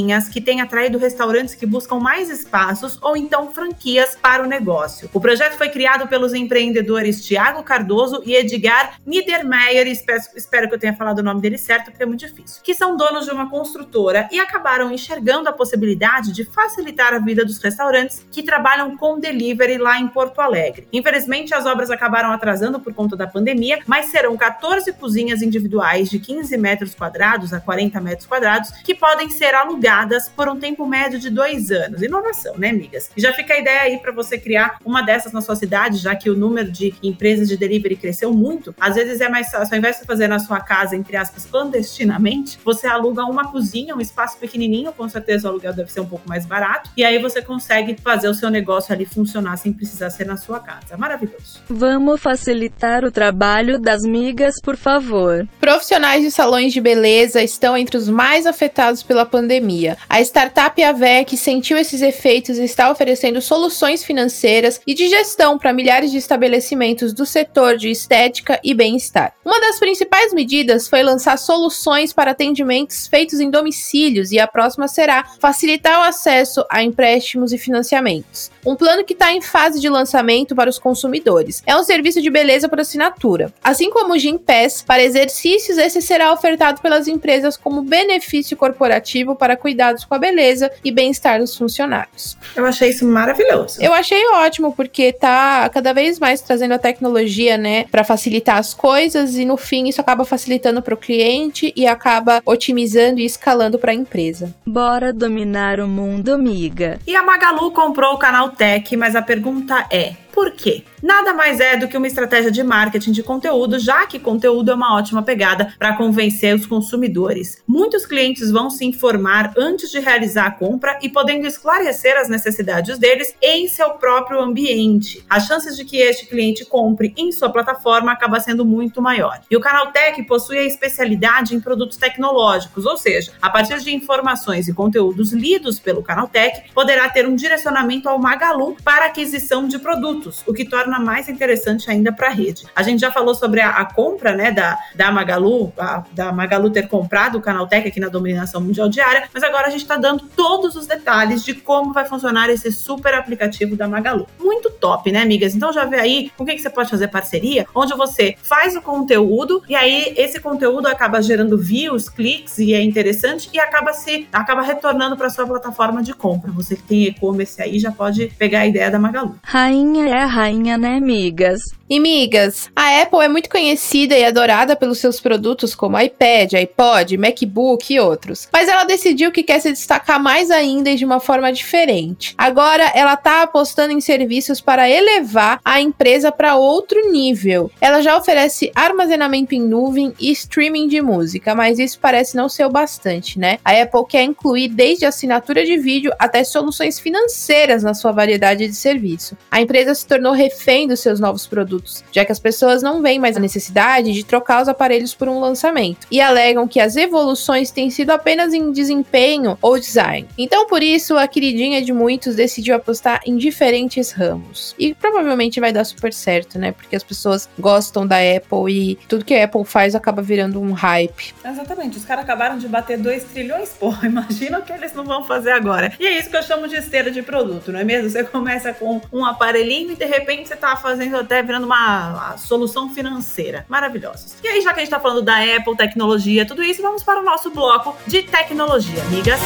cozinhas 0.08 0.28
que 0.28 0.40
tem 0.40 0.60
atraído 0.60 0.98
restaurantes 0.98 1.54
que 1.54 1.66
buscam 1.66 1.96
mais 1.96 2.30
espaços 2.30 2.98
ou 3.02 3.16
então 3.16 3.50
franquias 3.50 4.16
para 4.20 4.42
o 4.42 4.46
negócio. 4.46 5.10
O 5.12 5.20
projeto 5.20 5.56
foi 5.56 5.68
criado 5.68 6.08
pelos 6.08 6.32
empreendedores 6.32 7.24
Tiago 7.24 7.62
Cardoso 7.62 8.22
e 8.24 8.34
Edgar 8.34 8.94
Niedermeyer, 9.06 9.86
espero, 9.86 10.20
espero 10.34 10.68
que 10.68 10.74
eu 10.74 10.78
tenha 10.78 10.94
falado 10.94 11.18
o 11.18 11.22
nome 11.22 11.40
dele 11.40 11.58
certo, 11.58 11.90
porque 11.90 12.02
é 12.02 12.06
muito 12.06 12.20
difícil, 12.20 12.62
que 12.62 12.74
são 12.74 12.96
donos 12.96 13.26
de 13.26 13.30
uma 13.30 13.50
construtora 13.50 14.28
e 14.32 14.38
acabaram 14.38 14.90
enxergando 14.90 15.48
a 15.48 15.52
possibilidade 15.52 16.32
de 16.32 16.44
facilitar 16.44 17.12
a 17.12 17.18
vida 17.18 17.44
dos 17.44 17.58
restaurantes 17.58 18.24
que 18.30 18.42
trabalham 18.42 18.96
com 18.96 19.18
delivery 19.18 19.78
lá 19.78 19.98
em 19.98 20.08
Porto 20.08 20.40
Alegre. 20.40 20.88
Infelizmente, 20.92 21.54
as 21.54 21.66
obras 21.66 21.90
acabaram 21.90 22.32
atrasando 22.32 22.80
por 22.80 22.94
conta 22.94 23.16
da 23.16 23.26
pandemia, 23.26 23.80
mas 23.86 24.06
serão 24.06 24.36
14 24.36 24.92
cozinhas 24.94 25.42
individuais 25.42 26.08
de 26.08 26.18
15 26.18 26.56
metros 26.56 26.94
quadrados 26.94 27.52
a 27.52 27.60
40 27.60 28.00
metros 28.00 28.26
quadrados 28.26 28.70
que 28.82 28.94
podem 28.94 29.28
ser 29.30 29.54
alugadas 29.54 29.97
por 30.36 30.48
um 30.48 30.58
tempo 30.58 30.86
médio 30.86 31.18
de 31.18 31.30
dois 31.30 31.70
anos. 31.70 32.02
Inovação, 32.02 32.56
né, 32.56 32.70
amigas? 32.70 33.10
E 33.16 33.20
já 33.20 33.32
fica 33.32 33.54
a 33.54 33.58
ideia 33.58 33.80
aí 33.82 33.98
para 33.98 34.12
você 34.12 34.38
criar 34.38 34.78
uma 34.84 35.02
dessas 35.02 35.32
na 35.32 35.40
sua 35.40 35.56
cidade, 35.56 35.98
já 35.98 36.14
que 36.14 36.30
o 36.30 36.36
número 36.36 36.70
de 36.70 36.94
empresas 37.02 37.48
de 37.48 37.56
delivery 37.56 37.96
cresceu 37.96 38.32
muito. 38.32 38.74
Às 38.80 38.94
vezes 38.94 39.20
é 39.20 39.28
mais 39.28 39.50
fácil, 39.50 39.74
ao 39.74 39.78
invés 39.78 39.98
de 39.98 40.04
fazer 40.04 40.28
na 40.28 40.38
sua 40.38 40.60
casa, 40.60 40.96
entre 40.96 41.16
aspas, 41.16 41.44
clandestinamente, 41.44 42.58
você 42.64 42.86
aluga 42.86 43.24
uma 43.24 43.50
cozinha, 43.50 43.94
um 43.94 44.00
espaço 44.00 44.38
pequenininho, 44.38 44.92
com 44.92 45.08
certeza 45.08 45.48
o 45.48 45.50
aluguel 45.50 45.72
deve 45.72 45.90
ser 45.90 46.00
um 46.00 46.06
pouco 46.06 46.28
mais 46.28 46.46
barato, 46.46 46.90
e 46.96 47.04
aí 47.04 47.18
você 47.18 47.42
consegue 47.42 47.96
fazer 48.02 48.28
o 48.28 48.34
seu 48.34 48.50
negócio 48.50 48.92
ali 48.92 49.04
funcionar 49.04 49.56
sem 49.56 49.72
precisar 49.72 50.10
ser 50.10 50.26
na 50.26 50.36
sua 50.36 50.60
casa. 50.60 50.96
Maravilhoso. 50.96 51.60
Vamos 51.68 52.20
facilitar 52.20 53.04
o 53.04 53.10
trabalho 53.10 53.78
das 53.78 54.02
migas, 54.02 54.56
por 54.62 54.76
favor. 54.76 55.46
Profissionais 55.60 56.22
de 56.22 56.30
salões 56.30 56.72
de 56.72 56.80
beleza 56.80 57.42
estão 57.42 57.76
entre 57.76 57.96
os 57.96 58.08
mais 58.08 58.46
afetados 58.46 59.02
pela 59.02 59.24
pandemia. 59.24 59.87
A 60.08 60.20
startup 60.20 60.82
Avec 60.82 61.36
sentiu 61.36 61.76
esses 61.76 62.02
efeitos 62.02 62.58
e 62.58 62.64
está 62.64 62.90
oferecendo 62.90 63.40
soluções 63.40 64.04
financeiras 64.04 64.80
e 64.86 64.94
de 64.94 65.08
gestão 65.08 65.58
para 65.58 65.72
milhares 65.72 66.10
de 66.10 66.18
estabelecimentos 66.18 67.12
do 67.12 67.24
setor 67.24 67.76
de 67.76 67.90
estética 67.90 68.60
e 68.62 68.74
bem-estar. 68.74 69.32
Uma 69.44 69.60
das 69.60 69.78
principais 69.78 70.32
medidas 70.32 70.88
foi 70.88 71.02
lançar 71.02 71.38
soluções 71.38 72.12
para 72.12 72.32
atendimentos 72.32 73.06
feitos 73.06 73.40
em 73.40 73.50
domicílios 73.50 74.32
e 74.32 74.38
a 74.38 74.46
próxima 74.46 74.88
será 74.88 75.24
facilitar 75.40 76.00
o 76.00 76.04
acesso 76.04 76.64
a 76.70 76.82
empréstimos 76.82 77.52
e 77.52 77.58
financiamentos. 77.58 78.50
Um 78.64 78.76
plano 78.76 79.04
que 79.04 79.12
está 79.12 79.32
em 79.32 79.40
fase 79.40 79.80
de 79.80 79.88
lançamento 79.88 80.54
para 80.54 80.68
os 80.68 80.78
consumidores. 80.78 81.62
É 81.66 81.76
um 81.76 81.82
serviço 81.82 82.20
de 82.20 82.30
beleza 82.30 82.68
por 82.68 82.80
assinatura. 82.80 83.52
Assim 83.62 83.90
como 83.90 84.14
o 84.14 84.18
Gympass, 84.18 84.82
para 84.82 85.02
exercícios, 85.02 85.78
esse 85.78 86.02
será 86.02 86.32
ofertado 86.32 86.80
pelas 86.80 87.08
empresas 87.08 87.56
como 87.56 87.82
benefício 87.82 88.56
corporativo 88.56 89.34
para 89.34 89.56
cuidados 89.78 90.04
com 90.04 90.14
a 90.14 90.18
beleza 90.18 90.70
e 90.84 90.90
bem-estar 90.90 91.38
dos 91.38 91.56
funcionários. 91.56 92.36
Eu 92.56 92.66
achei 92.66 92.90
isso 92.90 93.06
maravilhoso. 93.06 93.80
Eu 93.80 93.94
achei 93.94 94.26
ótimo 94.32 94.72
porque 94.72 95.12
tá 95.12 95.68
cada 95.68 95.92
vez 95.92 96.18
mais 96.18 96.40
trazendo 96.40 96.74
a 96.74 96.78
tecnologia, 96.78 97.56
né, 97.56 97.84
para 97.84 98.02
facilitar 98.02 98.56
as 98.56 98.74
coisas 98.74 99.36
e 99.36 99.44
no 99.44 99.56
fim 99.56 99.88
isso 99.88 100.00
acaba 100.00 100.24
facilitando 100.24 100.82
para 100.82 100.94
o 100.94 100.96
cliente 100.96 101.72
e 101.76 101.86
acaba 101.86 102.42
otimizando 102.44 103.20
e 103.20 103.24
escalando 103.24 103.78
para 103.78 103.92
a 103.92 103.94
empresa. 103.94 104.52
Bora 104.66 105.12
dominar 105.12 105.78
o 105.78 105.86
mundo, 105.86 106.32
amiga. 106.32 106.98
E 107.06 107.14
a 107.14 107.22
Magalu 107.22 107.70
comprou 107.70 108.14
o 108.14 108.18
canal 108.18 108.50
Tech, 108.50 108.96
mas 108.96 109.14
a 109.14 109.22
pergunta 109.22 109.86
é: 109.92 110.14
por 110.38 110.52
quê? 110.52 110.84
Nada 111.02 111.32
mais 111.32 111.58
é 111.58 111.76
do 111.76 111.88
que 111.88 111.96
uma 111.96 112.06
estratégia 112.06 112.50
de 112.50 112.62
marketing 112.62 113.10
de 113.10 113.24
conteúdo, 113.24 113.78
já 113.78 114.06
que 114.06 114.20
conteúdo 114.20 114.70
é 114.70 114.74
uma 114.74 114.96
ótima 114.96 115.20
pegada 115.20 115.74
para 115.78 115.96
convencer 115.96 116.54
os 116.54 116.64
consumidores. 116.64 117.62
Muitos 117.66 118.06
clientes 118.06 118.50
vão 118.50 118.70
se 118.70 118.84
informar 118.84 119.52
antes 119.56 119.90
de 119.90 119.98
realizar 119.98 120.46
a 120.46 120.50
compra 120.52 120.96
e 121.02 121.08
podendo 121.08 121.46
esclarecer 121.46 122.16
as 122.16 122.28
necessidades 122.28 122.98
deles 122.98 123.34
em 123.42 123.66
seu 123.66 123.90
próprio 123.90 124.40
ambiente. 124.40 125.24
As 125.28 125.46
chances 125.46 125.76
de 125.76 125.84
que 125.84 125.96
este 125.96 126.26
cliente 126.26 126.64
compre 126.64 127.12
em 127.16 127.32
sua 127.32 127.50
plataforma 127.50 128.12
acaba 128.12 128.38
sendo 128.38 128.64
muito 128.64 129.02
maior. 129.02 129.40
E 129.50 129.56
o 129.56 129.60
canal 129.60 129.90
Tech 129.90 130.22
possui 130.24 130.58
a 130.58 130.64
especialidade 130.64 131.54
em 131.54 131.60
produtos 131.60 131.96
tecnológicos, 131.96 132.86
ou 132.86 132.96
seja, 132.96 133.32
a 133.42 133.50
partir 133.50 133.80
de 133.80 133.94
informações 133.94 134.68
e 134.68 134.74
conteúdos 134.74 135.32
lidos 135.32 135.80
pelo 135.80 136.02
canal 136.02 136.28
Tech, 136.28 136.72
poderá 136.72 137.08
ter 137.08 137.26
um 137.26 137.34
direcionamento 137.34 138.08
ao 138.08 138.18
Magalu 138.18 138.76
para 138.84 139.06
aquisição 139.06 139.66
de 139.66 139.78
produtos, 139.78 140.27
o 140.46 140.52
que 140.52 140.64
torna 140.64 140.98
mais 140.98 141.28
interessante 141.28 141.90
ainda 141.90 142.12
para 142.12 142.28
a 142.28 142.30
rede. 142.30 142.64
A 142.74 142.82
gente 142.82 143.00
já 143.00 143.10
falou 143.10 143.34
sobre 143.34 143.60
a, 143.60 143.70
a 143.70 143.84
compra 143.84 144.34
né, 144.34 144.50
da, 144.50 144.78
da 144.94 145.10
Magalu, 145.10 145.72
a, 145.78 146.04
da 146.12 146.32
Magalu 146.32 146.70
ter 146.70 146.88
comprado 146.88 147.38
o 147.38 147.40
canal 147.40 147.66
Tech 147.66 147.86
aqui 147.86 148.00
na 148.00 148.08
dominação 148.08 148.60
mundial 148.60 148.88
diária, 148.88 149.28
mas 149.32 149.42
agora 149.42 149.68
a 149.68 149.70
gente 149.70 149.82
está 149.82 149.96
dando 149.96 150.24
todos 150.36 150.76
os 150.76 150.86
detalhes 150.86 151.44
de 151.44 151.54
como 151.54 151.92
vai 151.92 152.04
funcionar 152.04 152.50
esse 152.50 152.70
super 152.72 153.14
aplicativo 153.14 153.76
da 153.76 153.88
Magalu. 153.88 154.26
Muito 154.38 154.70
top, 154.70 155.10
né, 155.12 155.22
amigas? 155.22 155.54
Então 155.54 155.72
já 155.72 155.84
vê 155.84 155.98
aí 155.98 156.32
com 156.36 156.44
quem 156.44 156.56
que 156.56 156.62
você 156.62 156.70
pode 156.70 156.90
fazer 156.90 157.08
parceria, 157.08 157.66
onde 157.74 157.94
você 157.94 158.36
faz 158.42 158.76
o 158.76 158.82
conteúdo 158.82 159.62
e 159.68 159.74
aí 159.74 160.14
esse 160.16 160.40
conteúdo 160.40 160.86
acaba 160.86 161.20
gerando 161.22 161.58
views, 161.58 162.08
cliques 162.08 162.58
e 162.58 162.74
é 162.74 162.82
interessante 162.82 163.50
e 163.52 163.58
acaba 163.58 163.92
se 163.92 164.28
acaba 164.32 164.62
retornando 164.62 165.16
para 165.16 165.30
sua 165.30 165.46
plataforma 165.46 166.02
de 166.02 166.12
compra. 166.14 166.50
Você 166.52 166.76
que 166.76 166.82
tem 166.82 167.04
e-commerce 167.04 167.60
aí 167.60 167.78
já 167.78 167.92
pode 167.92 168.26
pegar 168.38 168.60
a 168.60 168.66
ideia 168.66 168.90
da 168.90 168.98
Magalu. 168.98 169.36
Rainha 169.42 170.08
é 170.18 170.22
a 170.22 170.26
rainha, 170.26 170.76
né, 170.76 170.98
migas? 170.98 171.78
E 171.90 171.98
migas, 171.98 172.68
a 172.76 173.00
Apple 173.00 173.20
é 173.20 173.28
muito 173.28 173.48
conhecida 173.48 174.14
e 174.14 174.22
adorada 174.22 174.76
pelos 174.76 174.98
seus 174.98 175.20
produtos 175.20 175.74
como 175.74 175.98
iPad, 175.98 176.52
iPod, 176.52 177.16
MacBook 177.16 177.94
e 177.94 177.98
outros. 177.98 178.46
Mas 178.52 178.68
ela 178.68 178.84
decidiu 178.84 179.32
que 179.32 179.42
quer 179.42 179.58
se 179.58 179.72
destacar 179.72 180.22
mais 180.22 180.50
ainda 180.50 180.90
e 180.90 180.96
de 180.96 181.04
uma 181.06 181.18
forma 181.18 181.50
diferente. 181.50 182.34
Agora 182.36 182.92
ela 182.94 183.16
tá 183.16 183.42
apostando 183.42 183.94
em 183.94 184.02
serviços 184.02 184.60
para 184.60 184.90
elevar 184.90 185.60
a 185.64 185.80
empresa 185.80 186.30
para 186.30 186.56
outro 186.56 187.10
nível. 187.10 187.70
Ela 187.80 188.02
já 188.02 188.18
oferece 188.18 188.70
armazenamento 188.74 189.54
em 189.54 189.60
nuvem 189.60 190.12
e 190.20 190.30
streaming 190.32 190.88
de 190.88 191.00
música, 191.00 191.54
mas 191.54 191.78
isso 191.78 191.98
parece 191.98 192.36
não 192.36 192.50
ser 192.50 192.66
o 192.66 192.70
bastante, 192.70 193.38
né? 193.38 193.58
A 193.64 193.72
Apple 193.80 194.04
quer 194.06 194.24
incluir 194.24 194.68
desde 194.68 195.06
assinatura 195.06 195.64
de 195.64 195.78
vídeo 195.78 196.12
até 196.18 196.44
soluções 196.44 197.00
financeiras 197.00 197.82
na 197.82 197.94
sua 197.94 198.12
variedade 198.12 198.68
de 198.68 198.74
serviço. 198.74 199.38
A 199.50 199.62
empresa 199.62 199.94
se 199.94 200.06
tornou 200.08 200.32
refém 200.32 200.88
dos 200.88 201.00
seus 201.00 201.20
novos 201.20 201.46
produtos, 201.46 202.02
já 202.10 202.24
que 202.24 202.32
as 202.32 202.40
pessoas 202.40 202.82
não 202.82 203.02
veem 203.02 203.18
mais 203.18 203.36
a 203.36 203.40
necessidade 203.40 204.12
de 204.12 204.24
trocar 204.24 204.62
os 204.62 204.68
aparelhos 204.68 205.14
por 205.14 205.28
um 205.28 205.38
lançamento 205.38 206.06
e 206.10 206.20
alegam 206.20 206.66
que 206.66 206.80
as 206.80 206.96
evoluções 206.96 207.70
têm 207.70 207.90
sido 207.90 208.10
apenas 208.10 208.52
em 208.54 208.72
desempenho 208.72 209.58
ou 209.60 209.78
design. 209.78 210.26
Então, 210.36 210.66
por 210.66 210.82
isso, 210.82 211.16
a 211.16 211.28
queridinha 211.28 211.82
de 211.82 211.92
muitos 211.92 212.34
decidiu 212.34 212.74
apostar 212.74 213.20
em 213.26 213.36
diferentes 213.36 214.10
ramos. 214.12 214.74
E 214.78 214.94
provavelmente 214.94 215.60
vai 215.60 215.72
dar 215.72 215.84
super 215.84 216.12
certo, 216.12 216.58
né? 216.58 216.72
Porque 216.72 216.96
as 216.96 217.02
pessoas 217.02 217.48
gostam 217.58 218.06
da 218.06 218.16
Apple 218.16 218.72
e 218.72 218.96
tudo 219.08 219.24
que 219.24 219.34
a 219.34 219.44
Apple 219.44 219.64
faz 219.64 219.94
acaba 219.94 220.22
virando 220.22 220.60
um 220.60 220.72
hype. 220.72 221.34
Exatamente, 221.44 221.98
os 221.98 222.04
caras 222.04 222.24
acabaram 222.24 222.58
de 222.58 222.66
bater 222.68 222.98
2 222.98 223.24
trilhões, 223.24 223.70
porra, 223.70 224.06
imagina 224.08 224.58
o 224.58 224.62
que 224.62 224.72
eles 224.72 224.92
não 224.94 225.04
vão 225.04 225.24
fazer 225.24 225.50
agora. 225.50 225.92
E 225.98 226.06
é 226.06 226.18
isso 226.18 226.30
que 226.30 226.36
eu 226.36 226.42
chamo 226.42 226.68
de 226.68 226.76
esteira 226.76 227.10
de 227.10 227.22
produto, 227.22 227.72
não 227.72 227.80
é 227.80 227.84
mesmo? 227.84 228.08
Você 228.08 228.24
começa 228.24 228.72
com 228.72 229.00
um 229.12 229.24
aparelhinho 229.24 229.87
e 229.92 229.96
de 229.96 230.04
repente 230.04 230.48
você 230.48 230.56
tá 230.56 230.76
fazendo 230.76 231.16
até 231.16 231.42
virando 231.42 231.66
uma, 231.66 232.08
uma 232.10 232.38
solução 232.38 232.90
financeira. 232.90 233.64
Maravilhosos. 233.68 234.36
E 234.42 234.48
aí, 234.48 234.60
já 234.60 234.72
que 234.72 234.80
a 234.80 234.82
gente 234.82 234.90
tá 234.90 235.00
falando 235.00 235.22
da 235.22 235.36
Apple, 235.38 235.76
tecnologia, 235.76 236.46
tudo 236.46 236.62
isso, 236.62 236.82
vamos 236.82 237.02
para 237.02 237.20
o 237.20 237.24
nosso 237.24 237.50
bloco 237.50 237.96
de 238.06 238.22
tecnologia, 238.22 239.02
amigas. 239.02 239.40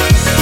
Muitas 0.00 0.40